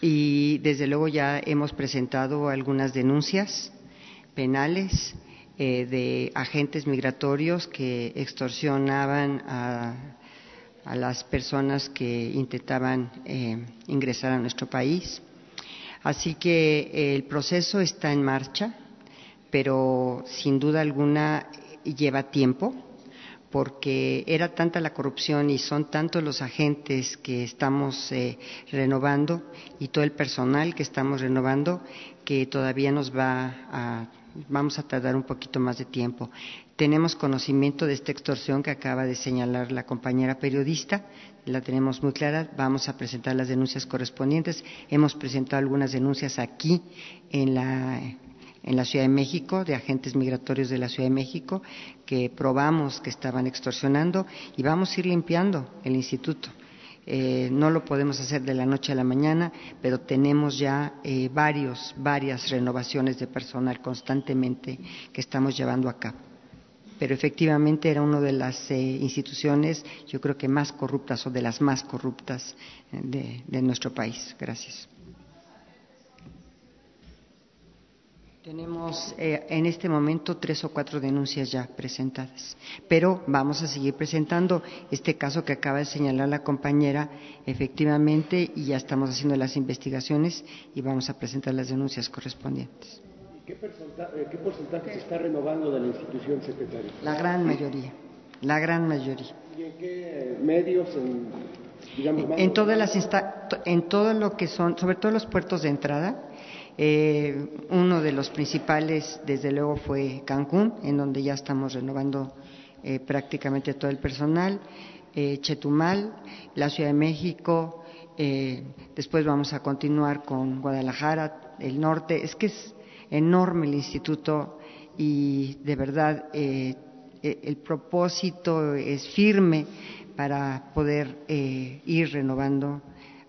[0.00, 3.70] y desde luego ya hemos presentado algunas denuncias
[4.34, 5.14] penales
[5.58, 9.94] eh, de agentes migratorios que extorsionaban a,
[10.96, 13.08] las personas que intentaban
[13.86, 15.22] ingresar a nuestro país.
[16.02, 18.74] Así que el proceso está en marcha,
[19.50, 21.46] pero sin duda alguna
[21.84, 22.74] lleva tiempo
[23.50, 28.38] porque era tanta la corrupción y son tantos los agentes que estamos eh,
[28.70, 29.42] renovando
[29.78, 31.82] y todo el personal que estamos renovando
[32.24, 34.06] que todavía nos va a
[34.48, 36.30] vamos a tardar un poquito más de tiempo.
[36.76, 41.04] Tenemos conocimiento de esta extorsión que acaba de señalar la compañera periodista,
[41.46, 44.64] la tenemos muy clara, vamos a presentar las denuncias correspondientes.
[44.88, 46.82] Hemos presentado algunas denuncias aquí
[47.30, 48.00] en la
[48.62, 51.62] en la Ciudad de México, de agentes migratorios de la Ciudad de México,
[52.06, 54.26] que probamos que estaban extorsionando
[54.56, 56.48] y vamos a ir limpiando el instituto.
[57.04, 61.28] Eh, no lo podemos hacer de la noche a la mañana, pero tenemos ya eh,
[61.32, 64.78] varios, varias renovaciones de personal constantemente
[65.12, 66.31] que estamos llevando a cabo.
[66.98, 71.42] Pero efectivamente era una de las eh, instituciones, yo creo que más corruptas o de
[71.42, 72.54] las más corruptas
[72.90, 74.36] de nuestro país.
[74.38, 74.88] Gracias.
[78.42, 82.56] Tenemos eh, en este momento tres o cuatro denuncias ya presentadas,
[82.88, 87.08] pero vamos a seguir presentando este caso que acaba de señalar la compañera,
[87.46, 93.00] efectivamente, y ya estamos haciendo las investigaciones y vamos a presentar las denuncias correspondientes.
[93.46, 96.90] ¿Qué, porcentaje, se está renovando de la institución, secretaria?
[97.02, 97.92] La gran mayoría,
[98.40, 99.34] la gran mayoría.
[99.58, 100.88] ¿Y en qué medios?
[100.94, 101.26] En,
[101.96, 102.94] digamos, en todas las
[103.64, 106.22] en todo lo que son, sobre todo los puertos de entrada,
[106.78, 112.34] eh, uno de los principales, desde luego, fue Cancún, en donde ya estamos renovando
[112.84, 114.60] eh, prácticamente todo el personal,
[115.14, 116.14] eh, Chetumal,
[116.54, 117.80] la Ciudad de México,
[118.94, 122.22] después vamos a continuar con Guadalajara, el norte.
[122.22, 122.74] Es que es
[123.12, 124.58] enorme el instituto
[124.96, 129.66] y de verdad el propósito es firme
[130.16, 132.82] para poder ir renovando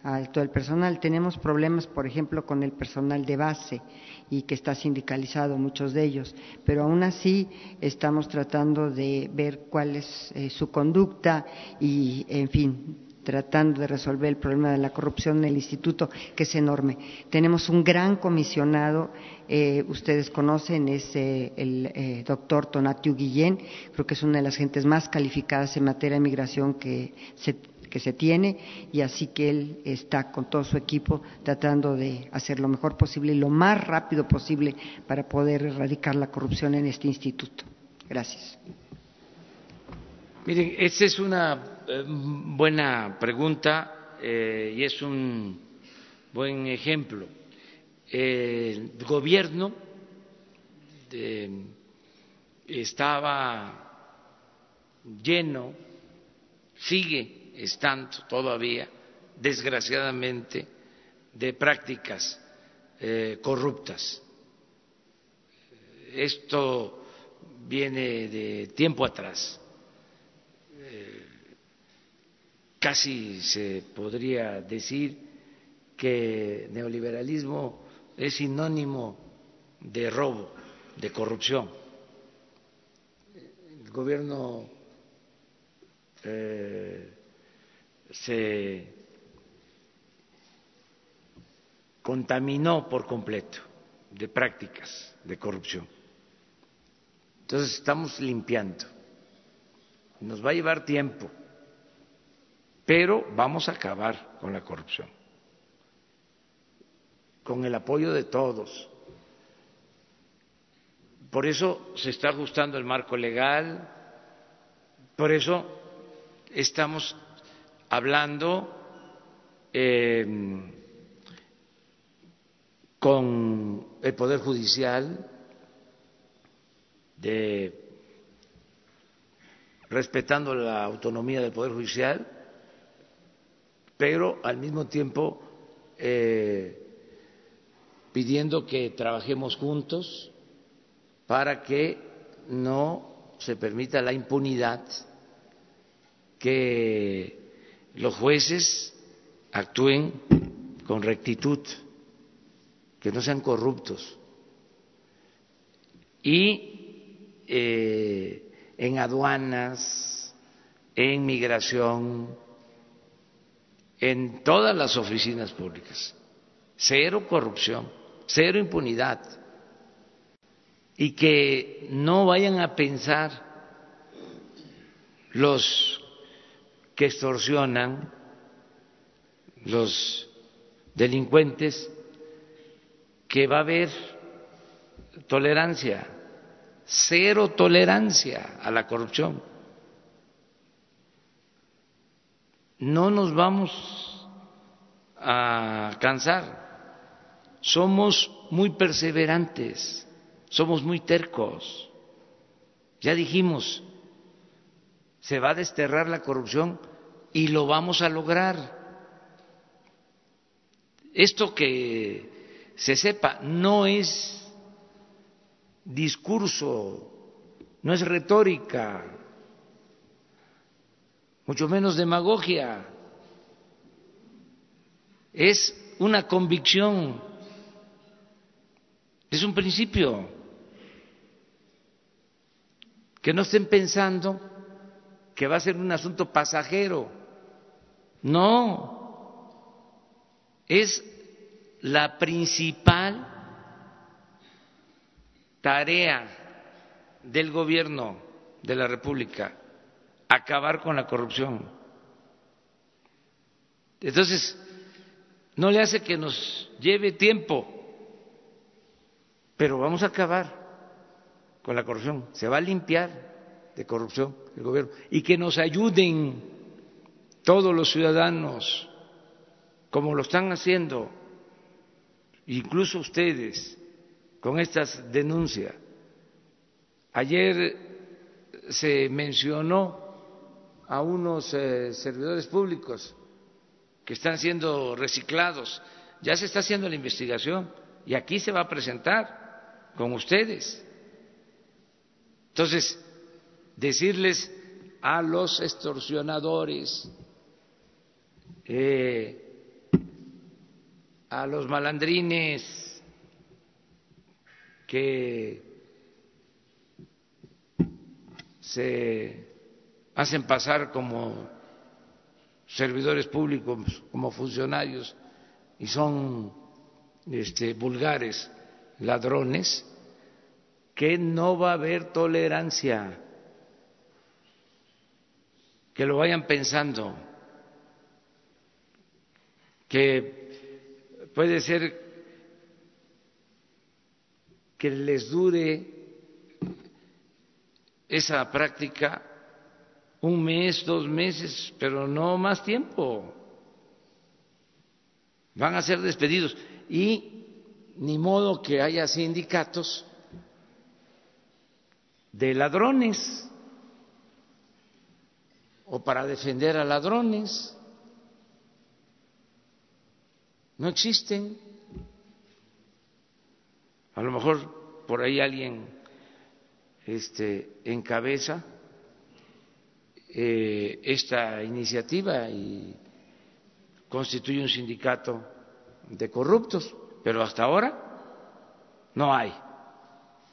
[0.03, 0.99] a todo el personal.
[0.99, 3.81] Tenemos problemas, por ejemplo, con el personal de base
[4.29, 7.47] y que está sindicalizado, muchos de ellos, pero aún así
[7.79, 11.45] estamos tratando de ver cuál es eh, su conducta
[11.79, 16.43] y, en fin, tratando de resolver el problema de la corrupción en el instituto, que
[16.43, 16.97] es enorme.
[17.29, 19.11] Tenemos un gran comisionado,
[19.47, 23.59] eh, ustedes conocen, es eh, el doctor Tonatiu Guillén,
[23.93, 27.13] creo que es una de las gentes más calificadas en materia de migración que
[27.99, 28.57] se tiene
[28.91, 33.33] y así que él está con todo su equipo tratando de hacer lo mejor posible
[33.33, 34.75] y lo más rápido posible
[35.07, 37.65] para poder erradicar la corrupción en este instituto.
[38.09, 38.57] Gracias.
[40.45, 45.57] Miren, esta es una eh, buena pregunta eh, y es un
[46.33, 47.27] buen ejemplo.
[48.09, 49.73] el gobierno
[52.67, 53.83] estaba
[55.23, 55.73] lleno,
[56.75, 58.89] sigue estando todavía,
[59.39, 60.67] desgraciadamente,
[61.31, 62.39] de prácticas
[62.99, 64.21] eh, corruptas.
[66.11, 67.05] Esto
[67.65, 69.59] viene de tiempo atrás.
[70.85, 71.25] Eh,
[72.83, 75.17] casi se podría decir
[75.95, 77.81] que neoliberalismo
[78.17, 79.17] es sinónimo
[79.79, 80.53] de robo,
[80.97, 81.69] de corrupción.
[83.33, 84.69] El gobierno
[86.25, 87.13] eh,
[88.11, 88.93] se
[92.01, 93.59] contaminó por completo
[94.11, 95.87] de prácticas de corrupción.
[97.43, 98.83] Entonces estamos limpiando.
[100.19, 101.31] Nos va a llevar tiempo,
[102.85, 105.09] pero vamos a acabar con la corrupción,
[107.43, 108.89] con el apoyo de todos.
[111.29, 113.89] Por eso se está ajustando el marco legal,
[115.15, 115.65] por eso
[116.51, 117.15] estamos
[117.89, 118.69] hablando
[119.71, 120.25] eh,
[122.99, 125.29] con el Poder Judicial,
[129.89, 132.32] respetando la autonomía del Poder Judicial,
[133.97, 135.41] pero al mismo tiempo
[135.97, 136.83] eh,
[138.11, 140.31] pidiendo que trabajemos juntos
[141.27, 141.97] para que
[142.49, 144.85] no se permita la impunidad,
[146.39, 147.39] que
[147.95, 148.93] los jueces
[149.51, 150.13] actúen
[150.85, 151.59] con rectitud,
[152.99, 154.17] que no sean corruptos.
[156.21, 160.33] Y eh, en aduanas,
[160.95, 162.35] en migración,
[164.03, 166.13] en todas las oficinas públicas,
[166.75, 167.89] cero corrupción,
[168.25, 169.21] cero impunidad.
[170.97, 173.31] Y que no vayan a pensar
[175.31, 176.01] los
[176.95, 178.13] que extorsionan,
[179.63, 180.29] los
[180.93, 181.89] delincuentes,
[183.29, 183.89] que va a haber
[185.27, 186.05] tolerancia,
[186.83, 189.41] cero tolerancia a la corrupción.
[192.83, 193.71] No nos vamos
[195.15, 196.43] a cansar,
[197.61, 200.05] somos muy perseverantes,
[200.49, 201.89] somos muy tercos.
[202.99, 203.81] Ya dijimos,
[205.21, 206.77] se va a desterrar la corrupción
[207.31, 208.57] y lo vamos a lograr.
[211.13, 214.45] Esto que se sepa no es
[215.85, 217.47] discurso,
[217.81, 219.05] no es retórica,
[221.45, 222.85] mucho menos demagogia,
[225.33, 227.21] es una convicción,
[229.29, 230.41] es un principio.
[233.21, 234.39] Que no estén pensando
[235.33, 237.09] que va a ser un asunto pasajero.
[238.21, 239.03] No,
[240.67, 241.03] es
[241.81, 243.27] la principal
[245.61, 246.27] tarea
[247.23, 248.17] del gobierno
[248.61, 249.53] de la República,
[250.35, 251.69] acabar con la corrupción.
[254.01, 254.57] Entonces,
[255.55, 257.67] no le hace que nos lleve tiempo,
[259.55, 260.61] pero vamos a acabar
[261.61, 266.43] con la corrupción, se va a limpiar de corrupción el gobierno y que nos ayuden
[267.43, 268.89] todos los ciudadanos,
[269.89, 271.09] como lo están haciendo,
[272.47, 273.77] incluso ustedes,
[274.39, 275.73] con estas denuncias.
[277.13, 277.77] Ayer
[278.69, 280.02] se mencionó
[280.93, 283.15] a unos eh, servidores públicos
[284.05, 285.81] que están siendo reciclados.
[286.21, 287.67] Ya se está haciendo la investigación
[288.05, 290.85] y aquí se va a presentar con ustedes.
[292.49, 293.03] Entonces,
[293.75, 294.51] decirles
[295.01, 297.09] a los extorsionadores,
[298.65, 299.89] eh,
[301.27, 303.01] a los malandrines,
[304.85, 305.59] que
[308.61, 309.52] se
[310.15, 311.49] hacen pasar como
[312.67, 315.15] servidores públicos, como funcionarios,
[315.79, 316.53] y son
[317.31, 318.49] este, vulgares
[318.99, 319.85] ladrones,
[320.95, 323.19] que no va a haber tolerancia,
[325.93, 327.15] que lo vayan pensando,
[329.87, 332.01] que puede ser
[334.77, 335.85] que les dure
[338.07, 339.32] esa práctica
[340.23, 343.33] un mes, dos meses, pero no más tiempo.
[345.53, 346.55] Van a ser despedidos
[346.87, 347.45] y
[347.97, 350.05] ni modo que haya sindicatos
[352.31, 353.49] de ladrones
[355.87, 357.77] o para defender a ladrones.
[360.77, 361.57] No existen.
[364.15, 365.85] A lo mejor por ahí alguien
[367.05, 368.72] este, encabeza
[370.35, 372.95] eh, esta iniciativa y
[374.09, 375.43] constituye un sindicato
[376.09, 379.53] de corruptos, pero hasta ahora no hay,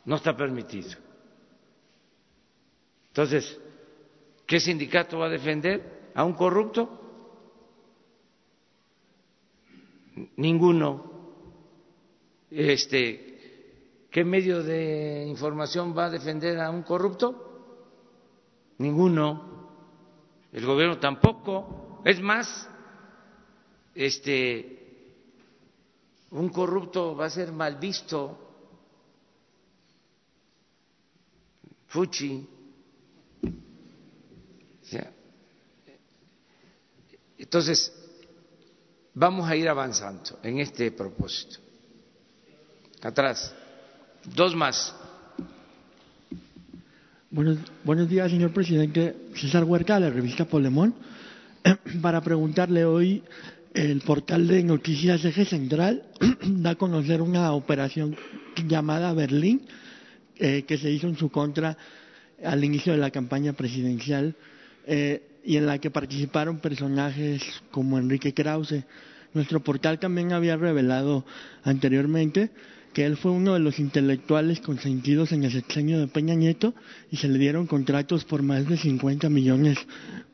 [0.04, 0.90] no está permitido.
[3.08, 3.58] Entonces,
[4.46, 6.98] ¿qué sindicato va a defender a un corrupto?
[10.36, 11.10] Ninguno.
[12.50, 13.30] Este,
[14.10, 17.46] ¿Qué medio de información va a defender a un corrupto?
[18.78, 19.49] Ninguno.
[20.52, 22.02] El gobierno tampoco.
[22.04, 22.68] Es más,
[23.94, 25.14] este,
[26.30, 28.38] un corrupto va a ser mal visto.
[31.88, 32.48] Fuchi.
[37.38, 37.92] Entonces,
[39.14, 41.58] vamos a ir avanzando en este propósito.
[43.02, 43.52] Atrás.
[44.24, 44.94] Dos más.
[47.32, 49.14] Buenos, días, señor presidente.
[49.36, 50.96] César Huerta, de la revista Polemón.
[52.02, 53.22] Para preguntarle hoy,
[53.72, 56.02] el portal de noticias Eje Central
[56.42, 58.16] da a conocer una operación
[58.66, 59.62] llamada Berlín
[60.40, 61.78] eh, que se hizo en su contra
[62.42, 64.34] al inicio de la campaña presidencial
[64.88, 68.82] eh, y en la que participaron personajes como Enrique Krause.
[69.34, 71.24] Nuestro portal también había revelado
[71.62, 72.50] anteriormente
[72.92, 76.74] que él fue uno de los intelectuales consentidos en el sexenio de Peña Nieto
[77.10, 79.78] y se le dieron contratos por más de 50 millones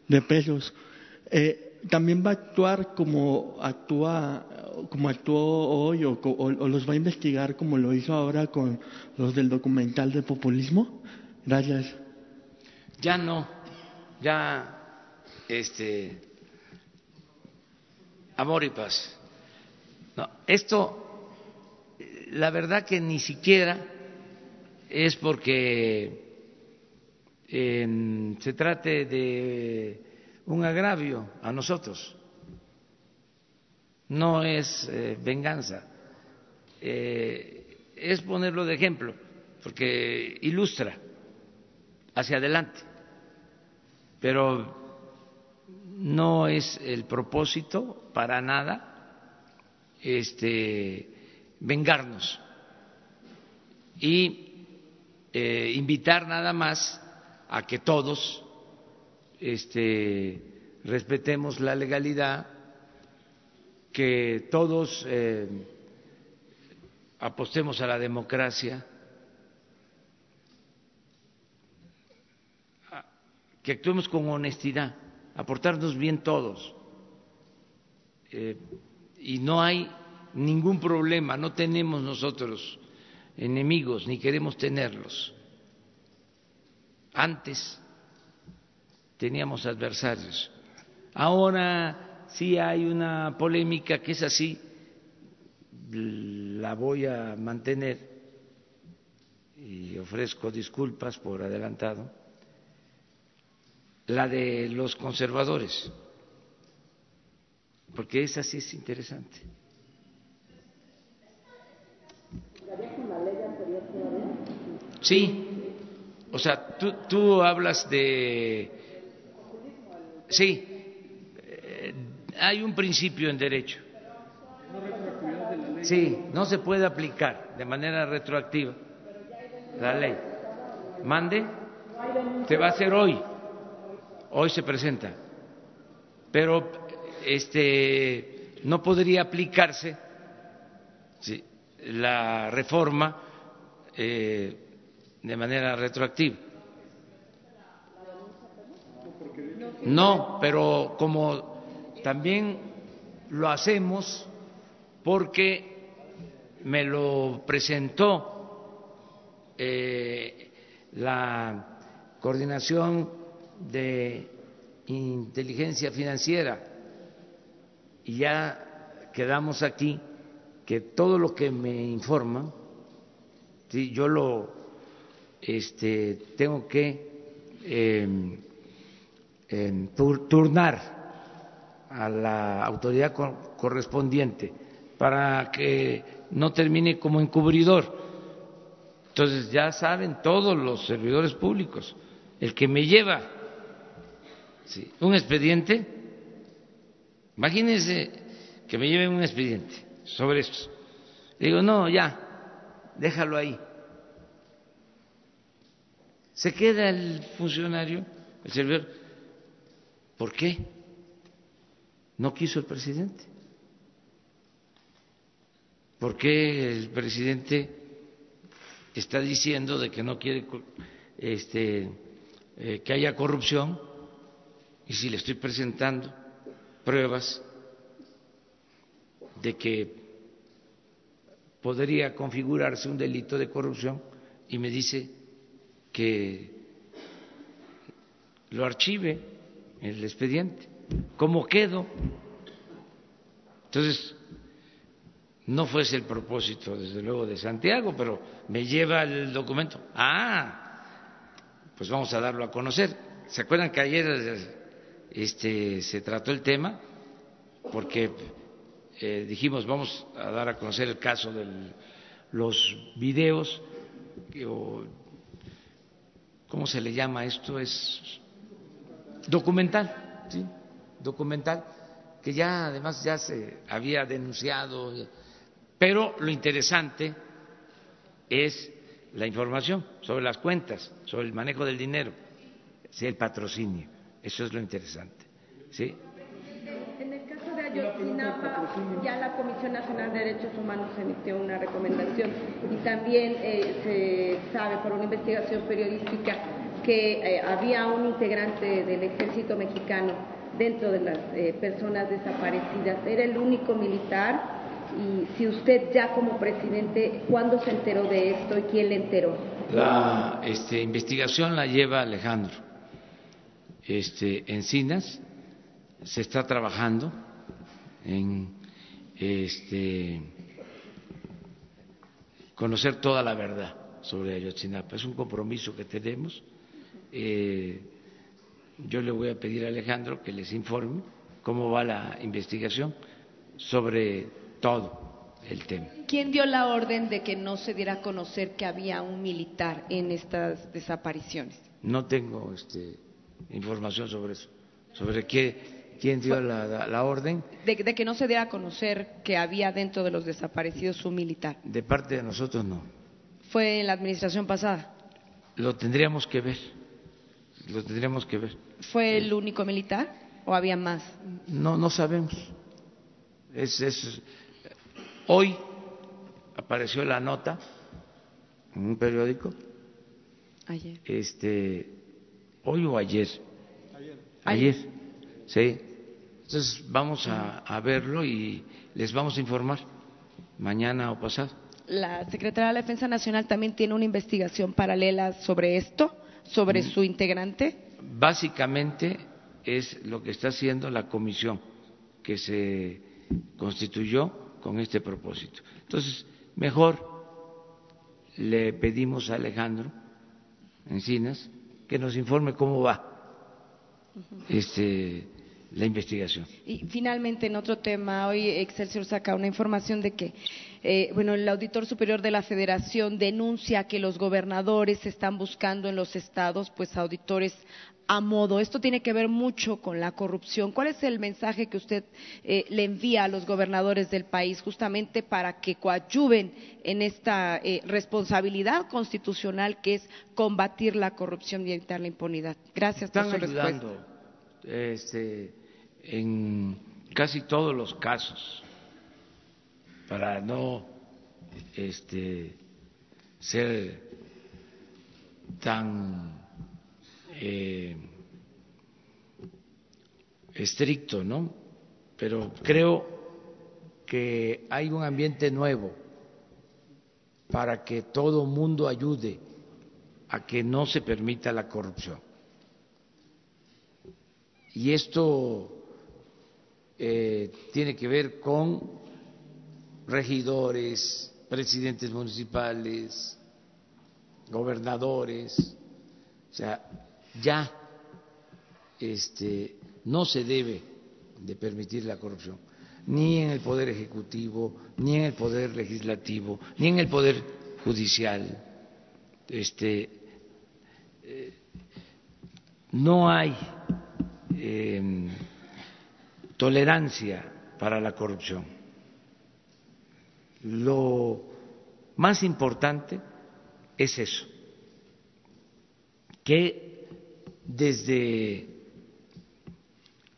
[0.09, 0.73] de pesos.
[1.31, 4.47] Eh, también va a actuar como actúa
[4.91, 8.78] como actuó hoy o, o, o, los va a investigar como lo hizo ahora con
[9.16, 11.03] los del documental de populismo.
[11.47, 11.95] Gracias.
[13.01, 13.49] Ya no
[14.20, 15.12] ya
[15.49, 16.20] este
[18.37, 19.16] amor y paz.
[20.16, 21.06] No esto
[22.27, 23.78] la verdad que ni siquiera
[24.89, 26.27] es porque
[27.48, 30.01] eh, se trate de
[30.47, 32.16] un agravio a nosotros.
[34.09, 35.85] No es eh, venganza,
[36.81, 39.15] eh, es ponerlo de ejemplo,
[39.62, 40.97] porque ilustra
[42.15, 42.81] hacia adelante,
[44.20, 44.86] pero
[45.97, 48.97] no es el propósito para nada
[50.01, 51.15] este,
[51.61, 52.41] vengarnos
[53.99, 54.66] y
[55.33, 57.01] eh, invitar nada más
[57.49, 58.43] a que todos
[59.41, 62.47] este, respetemos la legalidad,
[63.93, 65.49] que todos eh,
[67.19, 68.87] apostemos a la democracia,
[73.62, 74.95] que actuemos con honestidad,
[75.35, 76.74] aportarnos bien todos.
[78.31, 78.57] Eh,
[79.19, 79.91] y no hay
[80.36, 82.78] ningún problema, no tenemos nosotros
[83.36, 85.34] enemigos ni queremos tenerlos.
[87.12, 87.80] Antes
[89.16, 90.50] teníamos adversarios.
[91.14, 94.60] Ahora sí hay una polémica que es así,
[95.90, 98.16] la voy a mantener
[99.56, 102.10] y ofrezco disculpas por adelantado,
[104.06, 105.90] la de los conservadores,
[107.94, 109.56] porque esa sí es interesante.
[115.07, 115.47] Sí,
[116.33, 118.73] o sea, tú, tú hablas de
[120.28, 120.66] Sí,
[121.37, 121.95] eh,
[122.41, 123.78] hay un principio en derecho.
[125.83, 128.74] Sí, no se puede aplicar de manera retroactiva
[129.81, 130.16] la ley.
[131.05, 131.47] Mande,
[132.49, 133.16] se va a hacer hoy.
[134.33, 135.12] Hoy se presenta.
[136.33, 136.69] Pero
[137.24, 139.97] este no podría aplicarse
[141.20, 141.45] sí,
[141.85, 143.16] la reforma
[143.97, 144.65] eh,
[145.27, 146.36] de manera retroactiva.
[149.82, 151.62] No, pero como
[152.05, 152.59] también
[153.31, 154.24] lo hacemos
[155.03, 155.89] porque
[156.62, 158.85] me lo presentó
[159.59, 160.53] eh,
[160.93, 161.78] la
[162.20, 163.11] coordinación
[163.59, 164.31] de
[164.86, 166.62] inteligencia financiera
[168.05, 170.01] y ya quedamos aquí
[170.65, 172.53] que todo lo que me informan,
[173.69, 173.90] ¿sí?
[173.90, 174.56] yo lo
[175.40, 177.06] este, tengo que
[177.64, 178.08] eh,
[180.28, 180.96] turnar
[181.90, 183.12] a la autoridad
[183.56, 184.52] correspondiente
[184.98, 188.06] para que no termine como encubridor.
[189.08, 191.94] Entonces ya saben todos los servidores públicos,
[192.40, 193.22] el que me lleva
[195.00, 195.86] un expediente,
[197.36, 198.10] imagínense
[198.68, 200.70] que me lleven un expediente sobre esto.
[201.38, 203.58] Digo, no, ya, déjalo ahí.
[206.36, 208.04] Se queda el funcionario,
[208.44, 208.86] el servidor,
[210.18, 210.58] ¿Por qué?
[212.18, 213.24] No quiso el presidente.
[215.98, 217.70] ¿Por qué el presidente
[218.94, 220.46] está diciendo de que no quiere
[221.18, 221.90] este,
[222.58, 223.80] eh, que haya corrupción?
[224.86, 226.12] Y si le estoy presentando
[226.84, 227.42] pruebas
[229.42, 229.94] de que
[231.62, 234.02] podría configurarse un delito de corrupción
[234.48, 235.15] y me dice
[235.97, 236.51] que
[238.51, 239.18] lo archive
[239.81, 240.68] el expediente.
[241.16, 241.86] ¿Cómo quedo?
[243.64, 244.14] Entonces,
[245.47, 249.81] no fue ese el propósito, desde luego, de Santiago, pero me lleva el documento.
[249.94, 251.23] Ah,
[251.78, 252.94] pues vamos a darlo a conocer.
[253.28, 254.36] ¿Se acuerdan que ayer
[255.10, 256.78] este, se trató el tema?
[257.73, 258.10] Porque
[259.01, 261.73] eh, dijimos, vamos a dar a conocer el caso de
[262.32, 263.62] los videos,
[266.48, 267.59] ¿cómo se le llama esto?
[267.59, 268.20] Es
[269.27, 270.44] documental, ¿sí?
[271.01, 271.64] documental
[272.23, 274.93] que ya además ya se había denunciado,
[275.78, 277.14] pero lo interesante
[278.28, 278.73] es
[279.14, 282.12] la información sobre las cuentas, sobre el manejo del dinero,
[282.90, 283.86] sí, el patrocinio,
[284.23, 285.24] eso es lo interesante,
[285.70, 285.94] ¿sí?
[286.98, 288.69] En el caso de Ayotzinapa,
[289.03, 292.31] ya la Comisión Nacional de Derechos Humanos emitió una recomendación
[292.70, 296.36] y también eh, se sabe por una investigación periodística
[296.85, 300.12] que eh, había un integrante del ejército mexicano
[300.59, 302.98] dentro de las eh, personas desaparecidas.
[303.07, 304.57] Era el único militar
[304.97, 309.36] y si usted ya como presidente, ¿cuándo se enteró de esto y quién le enteró?
[309.73, 312.66] La este, investigación la lleva Alejandro
[313.86, 315.20] este, Encinas,
[316.03, 317.12] se está trabajando
[318.07, 318.49] en
[319.16, 320.20] este,
[322.55, 324.97] conocer toda la verdad sobre Ayotzinapa.
[324.97, 326.43] Es un compromiso que tenemos.
[327.12, 327.81] Eh,
[328.78, 331.03] yo le voy a pedir a Alejandro que les informe
[331.43, 332.95] cómo va la investigación
[333.57, 334.28] sobre
[334.61, 335.87] todo el tema.
[336.07, 339.87] ¿Quién dio la orden de que no se diera a conocer que había un militar
[339.89, 341.61] en estas desapariciones?
[341.83, 342.97] No tengo este,
[343.51, 344.49] información sobre eso,
[344.93, 347.43] sobre qué, quién dio la, la, orden.
[347.64, 351.14] De, de, que no se diera a conocer que había dentro de los desaparecidos un
[351.14, 351.59] militar.
[351.64, 352.82] De parte de nosotros no.
[353.51, 354.94] ¿Fue en la administración pasada?
[355.56, 356.59] Lo tendríamos que ver,
[357.68, 358.56] lo tendríamos que ver.
[358.93, 360.12] ¿Fue el único militar
[360.44, 361.02] o había más?
[361.47, 362.32] No, no sabemos.
[363.55, 364.20] Es, es,
[365.27, 365.56] hoy
[366.56, 367.59] apareció la nota
[368.74, 369.52] en un periódico.
[370.66, 371.01] Ayer.
[371.05, 371.89] Este,
[372.64, 373.28] hoy o ayer.
[373.94, 374.18] Ayer.
[374.44, 374.74] Ayer.
[375.47, 375.81] Sí.
[376.47, 378.64] Entonces vamos a, a verlo y
[378.94, 379.81] les vamos a informar
[380.59, 381.51] mañana o pasado.
[381.89, 387.02] La Secretaría de la Defensa Nacional también tiene una investigación paralela sobre esto, sobre su
[387.02, 387.97] integrante.
[388.01, 389.18] Básicamente
[389.64, 391.60] es lo que está haciendo la comisión
[392.23, 393.01] que se
[393.56, 395.62] constituyó con este propósito.
[395.82, 397.16] Entonces, mejor
[398.36, 399.90] le pedimos a Alejandro
[400.89, 401.51] Encinas
[401.89, 403.12] que nos informe cómo va
[404.48, 405.28] este,
[405.72, 406.47] la investigación.
[406.64, 410.32] Y finalmente, en otro tema, hoy Excelsior saca una información de que,
[410.82, 415.97] eh, bueno, el auditor superior de la Federación denuncia que los gobernadores están buscando en
[415.97, 417.55] los estados, pues, auditores
[418.09, 418.60] a modo.
[418.60, 420.72] Esto tiene que ver mucho con la corrupción.
[420.72, 422.05] ¿Cuál es el mensaje que usted
[422.44, 426.52] eh, le envía a los gobernadores del país justamente para que coadyuven
[426.84, 432.56] en esta eh, responsabilidad constitucional que es combatir la corrupción y evitar la impunidad?
[432.74, 434.15] Gracias por su respuesta.
[434.66, 435.55] Este,
[436.02, 436.76] en
[437.14, 438.64] casi todos los casos
[440.09, 440.84] para no
[441.74, 442.52] este,
[443.38, 444.02] ser
[445.60, 446.48] tan
[447.40, 447.97] eh,
[450.52, 451.55] estricto, ¿no?
[452.16, 453.06] Pero creo
[454.05, 455.93] que hay un ambiente nuevo
[457.51, 459.38] para que todo mundo ayude
[460.28, 462.18] a que no se permita la corrupción.
[464.77, 465.70] Y esto
[466.98, 469.01] eh, tiene que ver con
[470.07, 473.39] regidores, presidentes municipales,
[474.51, 475.59] gobernadores,
[476.51, 476.90] o sea,
[477.43, 477.73] ya
[479.01, 480.82] este, no se debe
[481.40, 482.59] de permitir la corrupción,
[483.07, 487.43] ni en el Poder Ejecutivo, ni en el Poder Legislativo, ni en el Poder
[487.82, 488.62] Judicial.
[489.48, 490.11] Este,
[491.23, 491.55] eh,
[492.93, 493.57] no hay
[494.59, 495.28] eh,
[496.57, 497.45] tolerancia
[497.78, 498.65] para la corrupción.
[500.62, 501.43] Lo
[502.16, 503.20] más importante
[503.97, 504.47] es eso,
[506.43, 507.07] que
[507.65, 508.69] desde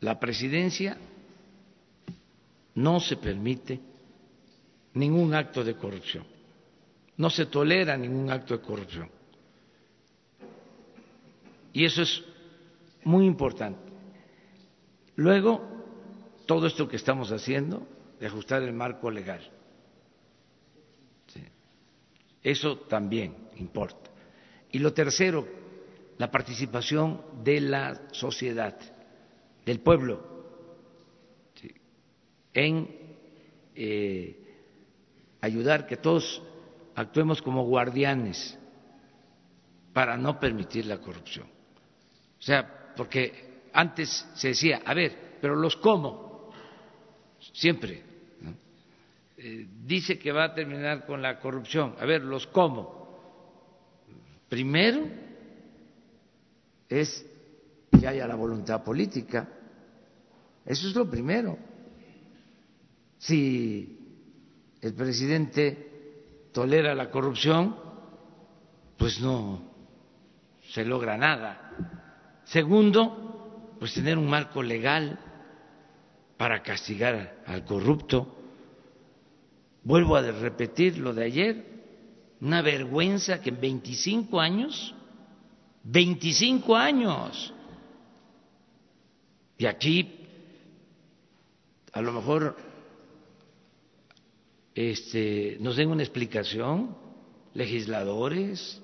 [0.01, 0.97] la presidencia
[2.75, 3.79] no se permite
[4.93, 6.25] ningún acto de corrupción,
[7.17, 9.09] no se tolera ningún acto de corrupción.
[11.71, 12.23] Y eso es
[13.03, 13.88] muy importante.
[15.19, 15.61] Luego,
[16.45, 17.85] todo esto que estamos haciendo
[18.21, 19.41] de ajustar el marco legal,
[22.41, 24.09] eso también importa.
[24.71, 25.45] Y lo tercero,
[26.17, 28.79] la participación de la sociedad,
[29.65, 30.23] del pueblo,
[32.53, 32.87] en
[33.75, 34.39] eh,
[35.41, 36.41] ayudar que todos
[36.95, 38.57] actuemos como guardianes
[39.91, 41.45] para no permitir la corrupción.
[42.39, 46.51] O sea, porque antes se decía, a ver, pero los cómo,
[47.53, 48.03] siempre.
[49.37, 52.99] Eh, dice que va a terminar con la corrupción, a ver, los cómo.
[54.49, 55.07] Primero
[56.89, 57.25] es
[57.97, 59.47] que haya la voluntad política,
[60.65, 61.57] eso es lo primero,
[63.17, 63.97] Si
[64.81, 67.75] el presidente tolera la corrupción,
[68.97, 69.61] pues no
[70.69, 72.41] se logra nada.
[72.45, 73.38] Segundo,
[73.79, 75.17] pues tener un marco legal
[76.37, 78.35] para castigar al corrupto.
[79.83, 81.65] Vuelvo a repetir lo de ayer,
[82.41, 84.93] una vergüenza que en 25 años,
[85.83, 87.53] 25 años,
[89.57, 90.15] y aquí
[91.91, 92.55] a lo mejor
[94.75, 96.95] este, nos den una explicación,
[97.53, 98.81] legisladores,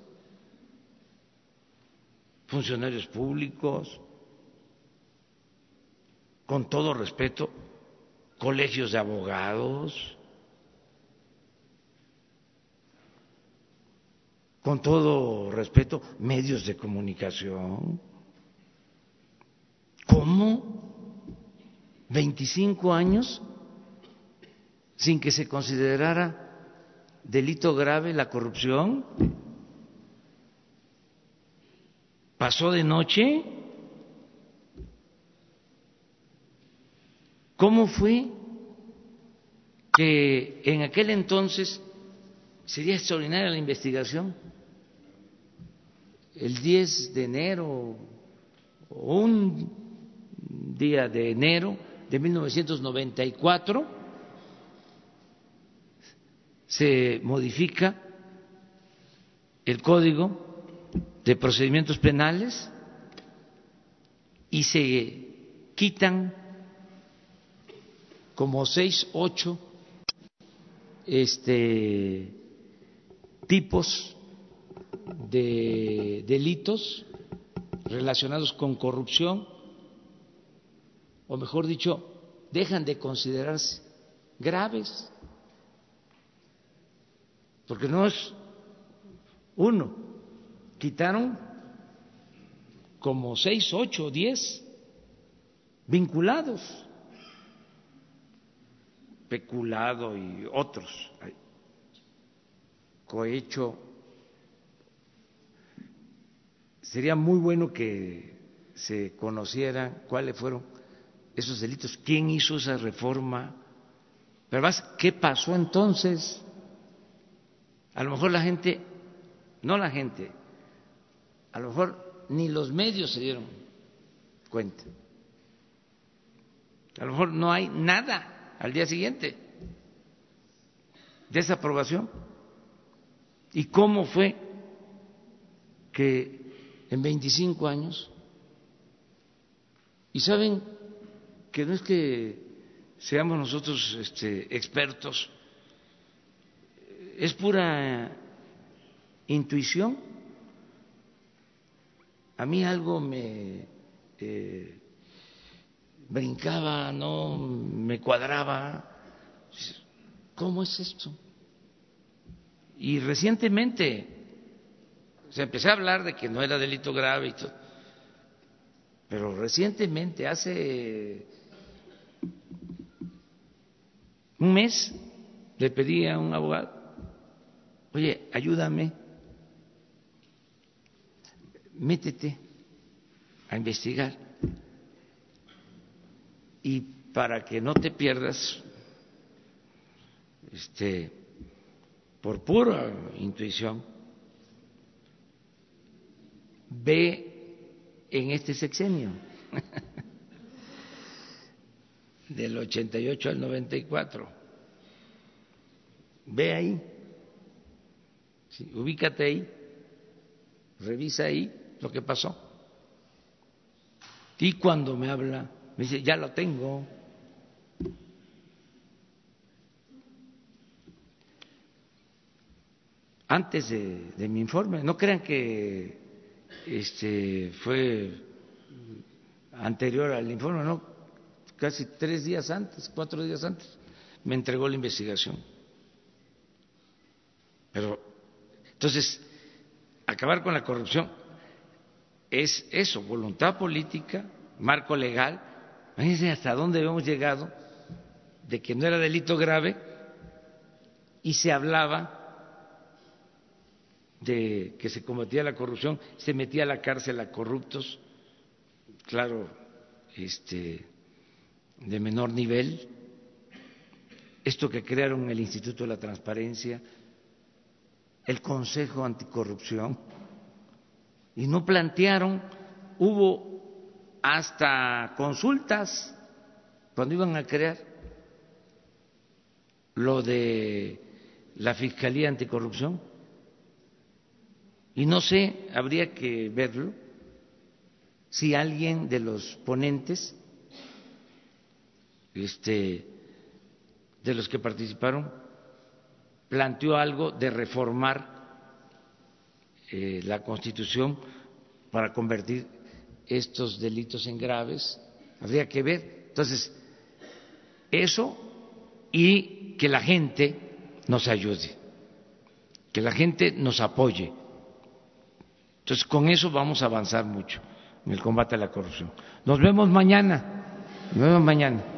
[2.46, 4.00] funcionarios públicos,
[6.46, 7.50] con todo respeto,
[8.38, 10.16] colegios de abogados,
[14.62, 18.00] con todo respeto, medios de comunicación.
[20.06, 20.86] ¿Cómo?
[22.08, 23.42] 25 años
[24.96, 26.46] sin que se considerara
[27.22, 29.04] delito grave la corrupción.
[32.38, 33.55] Pasó de noche.
[37.56, 38.26] ¿Cómo fue
[39.92, 41.80] que en aquel entonces
[42.66, 44.34] sería extraordinaria la investigación?
[46.34, 47.96] El 10 de enero
[48.90, 49.70] o un
[50.76, 51.78] día de enero
[52.10, 53.86] de 1994
[56.66, 58.02] se modifica
[59.64, 60.92] el código
[61.24, 62.70] de procedimientos penales
[64.50, 65.28] y se
[65.74, 66.45] quitan
[68.36, 69.58] como seis, ocho
[71.06, 72.34] este,
[73.48, 74.14] tipos
[75.30, 77.06] de delitos
[77.84, 79.48] relacionados con corrupción,
[81.26, 82.04] o mejor dicho,
[82.52, 83.82] dejan de considerarse
[84.38, 85.10] graves,
[87.66, 88.34] porque no es
[89.56, 89.96] uno,
[90.78, 91.38] quitaron
[92.98, 94.62] como seis, ocho, diez
[95.86, 96.85] vinculados
[99.28, 101.12] peculado y otros,
[103.06, 103.78] cohecho.
[106.80, 108.36] Sería muy bueno que
[108.74, 110.62] se conocieran cuáles fueron
[111.34, 113.54] esos delitos, quién hizo esa reforma,
[114.48, 116.42] pero más, ¿qué pasó entonces?
[117.94, 118.80] A lo mejor la gente,
[119.62, 120.30] no la gente,
[121.52, 123.44] a lo mejor ni los medios se dieron
[124.48, 124.84] cuenta.
[126.98, 129.36] A lo mejor no hay nada al día siguiente
[131.28, 132.08] de esa aprobación.
[133.52, 134.36] ¿Y cómo fue
[135.92, 136.46] que
[136.90, 138.10] en 25 años,
[140.12, 140.62] y saben
[141.50, 142.38] que no es que
[142.98, 145.30] seamos nosotros este, expertos,
[147.18, 148.14] es pura
[149.26, 149.98] intuición.
[152.36, 153.66] A mí algo me
[154.18, 154.78] eh,
[156.08, 158.84] brincaba, no me cuadraba.
[160.34, 161.12] ¿Cómo es esto?
[162.78, 164.06] Y recientemente
[165.30, 167.52] se empecé a hablar de que no era delito grave y todo,
[169.08, 171.26] pero recientemente, hace
[174.38, 174.94] un mes,
[175.58, 176.70] le pedí a un abogado,
[177.92, 178.92] oye, ayúdame,
[181.78, 182.38] métete
[183.48, 184.16] a investigar
[186.66, 186.80] y
[187.12, 188.60] para que no te pierdas,
[190.52, 191.12] este,
[192.20, 193.84] por pura intuición,
[196.68, 199.10] ve en este sexenio,
[202.30, 204.28] del 88 al 94,
[206.26, 206.82] ve ahí,
[208.74, 209.48] ubícate ahí,
[210.80, 212.36] revisa ahí lo que pasó.
[214.40, 216.86] Y cuando me habla me dice, ya lo tengo.
[223.28, 225.98] Antes de, mi informe, no crean que
[226.66, 228.22] este fue
[229.52, 230.80] anterior al informe, no,
[231.56, 233.76] casi tres días antes, cuatro días antes,
[234.24, 235.36] me entregó la investigación.
[237.72, 238.00] Pero,
[238.72, 239.20] entonces,
[240.06, 241.10] acabar con la corrupción
[242.30, 244.24] es eso, voluntad política,
[244.58, 245.55] marco legal,
[245.96, 247.50] Fíjense hasta dónde hemos llegado
[248.46, 249.76] de que no era delito grave
[251.22, 252.16] y se hablaba
[254.20, 257.98] de que se combatía la corrupción, se metía a la cárcel a corruptos,
[259.06, 259.48] claro,
[260.14, 260.84] este,
[261.78, 262.88] de menor nivel,
[264.44, 266.80] esto que crearon el Instituto de la Transparencia,
[268.26, 269.98] el Consejo Anticorrupción,
[271.34, 272.42] y no plantearon,
[272.98, 273.55] hubo
[274.28, 276.12] hasta consultas
[276.96, 277.78] cuando iban a crear
[279.94, 281.00] lo de
[281.54, 283.00] la Fiscalía Anticorrupción.
[284.96, 286.92] Y no sé, habría que verlo,
[288.28, 290.34] si alguien de los ponentes,
[292.34, 293.06] este,
[294.24, 295.30] de los que participaron,
[296.48, 298.26] planteó algo de reformar
[299.92, 301.16] eh, la Constitución
[301.92, 302.75] para convertir
[303.28, 305.00] estos delitos en graves.
[305.40, 306.26] Habría que ver.
[306.28, 306.72] Entonces,
[307.90, 308.36] eso
[309.12, 310.58] y que la gente
[311.08, 311.76] nos ayude,
[312.92, 314.32] que la gente nos apoye.
[315.80, 317.60] Entonces, con eso vamos a avanzar mucho
[318.04, 319.10] en el combate a la corrupción.
[319.44, 320.80] Nos vemos mañana.
[321.14, 321.95] Nos vemos mañana.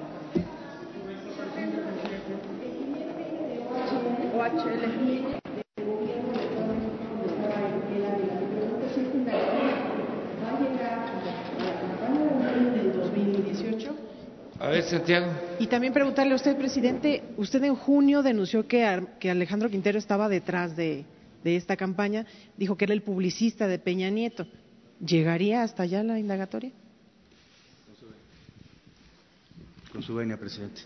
[14.88, 15.26] Santiago.
[15.58, 20.28] Y también preguntarle a usted, presidente, usted en junio denunció que, que Alejandro Quintero estaba
[20.28, 21.04] detrás de,
[21.44, 24.46] de esta campaña, dijo que era el publicista de Peña Nieto.
[25.00, 26.72] ¿Llegaría hasta allá la indagatoria?
[29.92, 30.82] Con su venia, presidente.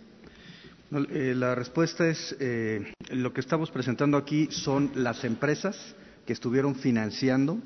[0.90, 5.96] No, eh, la respuesta es, eh, lo que estamos presentando aquí son las empresas
[6.26, 7.58] que estuvieron financiando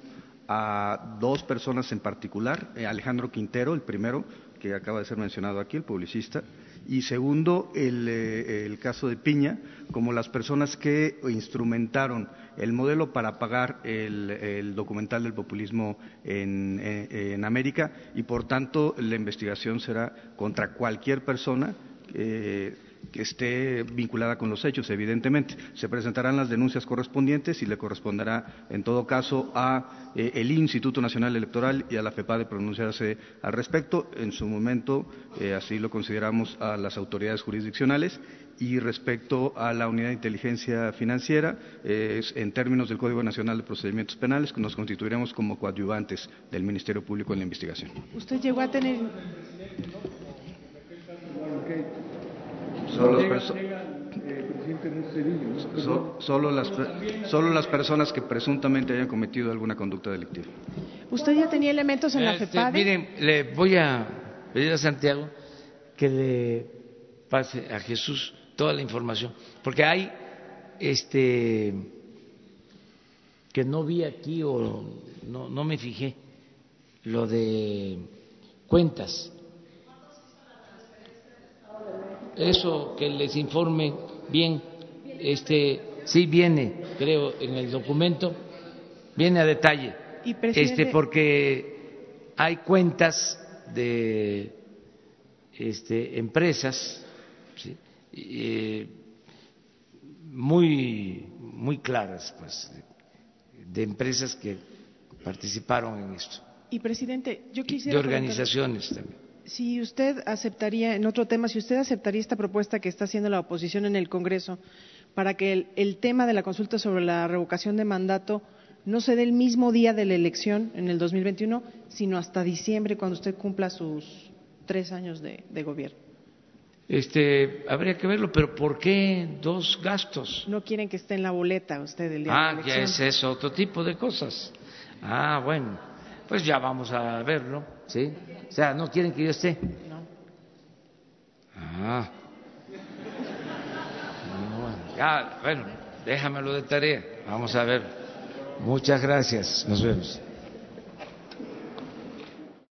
[0.48, 4.24] a dos personas en particular, eh, Alejandro Quintero, el primero,
[4.66, 6.42] que acaba de ser mencionado aquí, el publicista,
[6.88, 9.58] y segundo, el, eh, el, caso de Piña,
[9.92, 16.80] como las personas que instrumentaron el modelo para pagar el, el documental del populismo en,
[16.82, 21.74] en, América y, por tanto, la investigación será contra cualquier persona.
[22.14, 22.76] Eh,
[23.10, 25.56] que esté vinculada con los hechos, evidentemente.
[25.74, 31.00] Se presentarán las denuncias correspondientes y le corresponderá, en todo caso, a eh, el Instituto
[31.00, 34.10] Nacional Electoral y a la FEPADE pronunciarse al respecto.
[34.16, 35.06] En su momento,
[35.40, 38.20] eh, así lo consideramos a las autoridades jurisdiccionales.
[38.58, 43.64] Y respecto a la unidad de inteligencia financiera, eh, en términos del Código Nacional de
[43.64, 47.90] Procedimientos Penales, nos constituiremos como coadyuvantes del Ministerio Público en la investigación.
[48.14, 49.00] ¿Usted llegó a tener
[52.96, 53.20] Solo
[55.76, 56.72] so, solo, las,
[57.28, 60.46] solo las, personas que presuntamente hayan cometido alguna conducta delictiva.
[61.10, 62.72] ¿Usted ya tenía elementos en la FEPADE?
[62.72, 64.06] Miren, le voy a
[64.52, 65.28] pedir a Santiago
[65.96, 66.66] que le
[67.28, 69.32] pase a Jesús toda la información,
[69.62, 70.10] porque hay
[70.80, 71.74] este
[73.52, 74.84] que no vi aquí o
[75.26, 76.14] no, no me fijé
[77.04, 77.98] lo de
[78.66, 79.32] cuentas
[82.36, 83.92] eso que les informe
[84.28, 84.62] bien,
[85.18, 88.34] este, sí viene, creo, en el documento,
[89.16, 89.94] viene a detalle,
[90.24, 93.38] este, porque hay cuentas
[93.74, 94.52] de
[95.58, 97.04] este, empresas
[97.56, 97.76] ¿sí?
[98.12, 98.86] eh,
[100.30, 102.70] muy muy claras, pues,
[103.66, 104.56] de empresas que
[105.24, 106.42] participaron en esto.
[106.70, 111.76] Y presidente, yo quisiera de organizaciones también si usted aceptaría, en otro tema, si usted
[111.76, 114.58] aceptaría esta propuesta que está haciendo la oposición en el Congreso
[115.14, 118.42] para que el, el, tema de la consulta sobre la revocación de mandato
[118.84, 122.96] no se dé el mismo día de la elección en el 2021, sino hasta diciembre,
[122.96, 124.30] cuando usted cumpla sus
[124.66, 125.98] tres años de, de gobierno.
[126.88, 130.44] Este, habría que verlo, pero ¿por qué dos gastos?
[130.46, 132.78] No quieren que esté en la boleta usted el día ah, de la elección.
[132.78, 134.52] ya es eso, otro tipo de cosas.
[135.02, 135.78] Ah, bueno,
[136.28, 138.12] pues ya vamos a verlo, ¿sí?
[138.48, 139.58] O sea, ¿no quieren que yo esté?
[139.88, 140.00] No.
[141.56, 142.08] Ah.
[144.50, 145.64] No, ya, bueno,
[146.04, 147.02] déjamelo de tarea.
[147.28, 147.82] Vamos a ver.
[148.60, 149.66] Muchas gracias.
[149.68, 150.20] Nos vemos.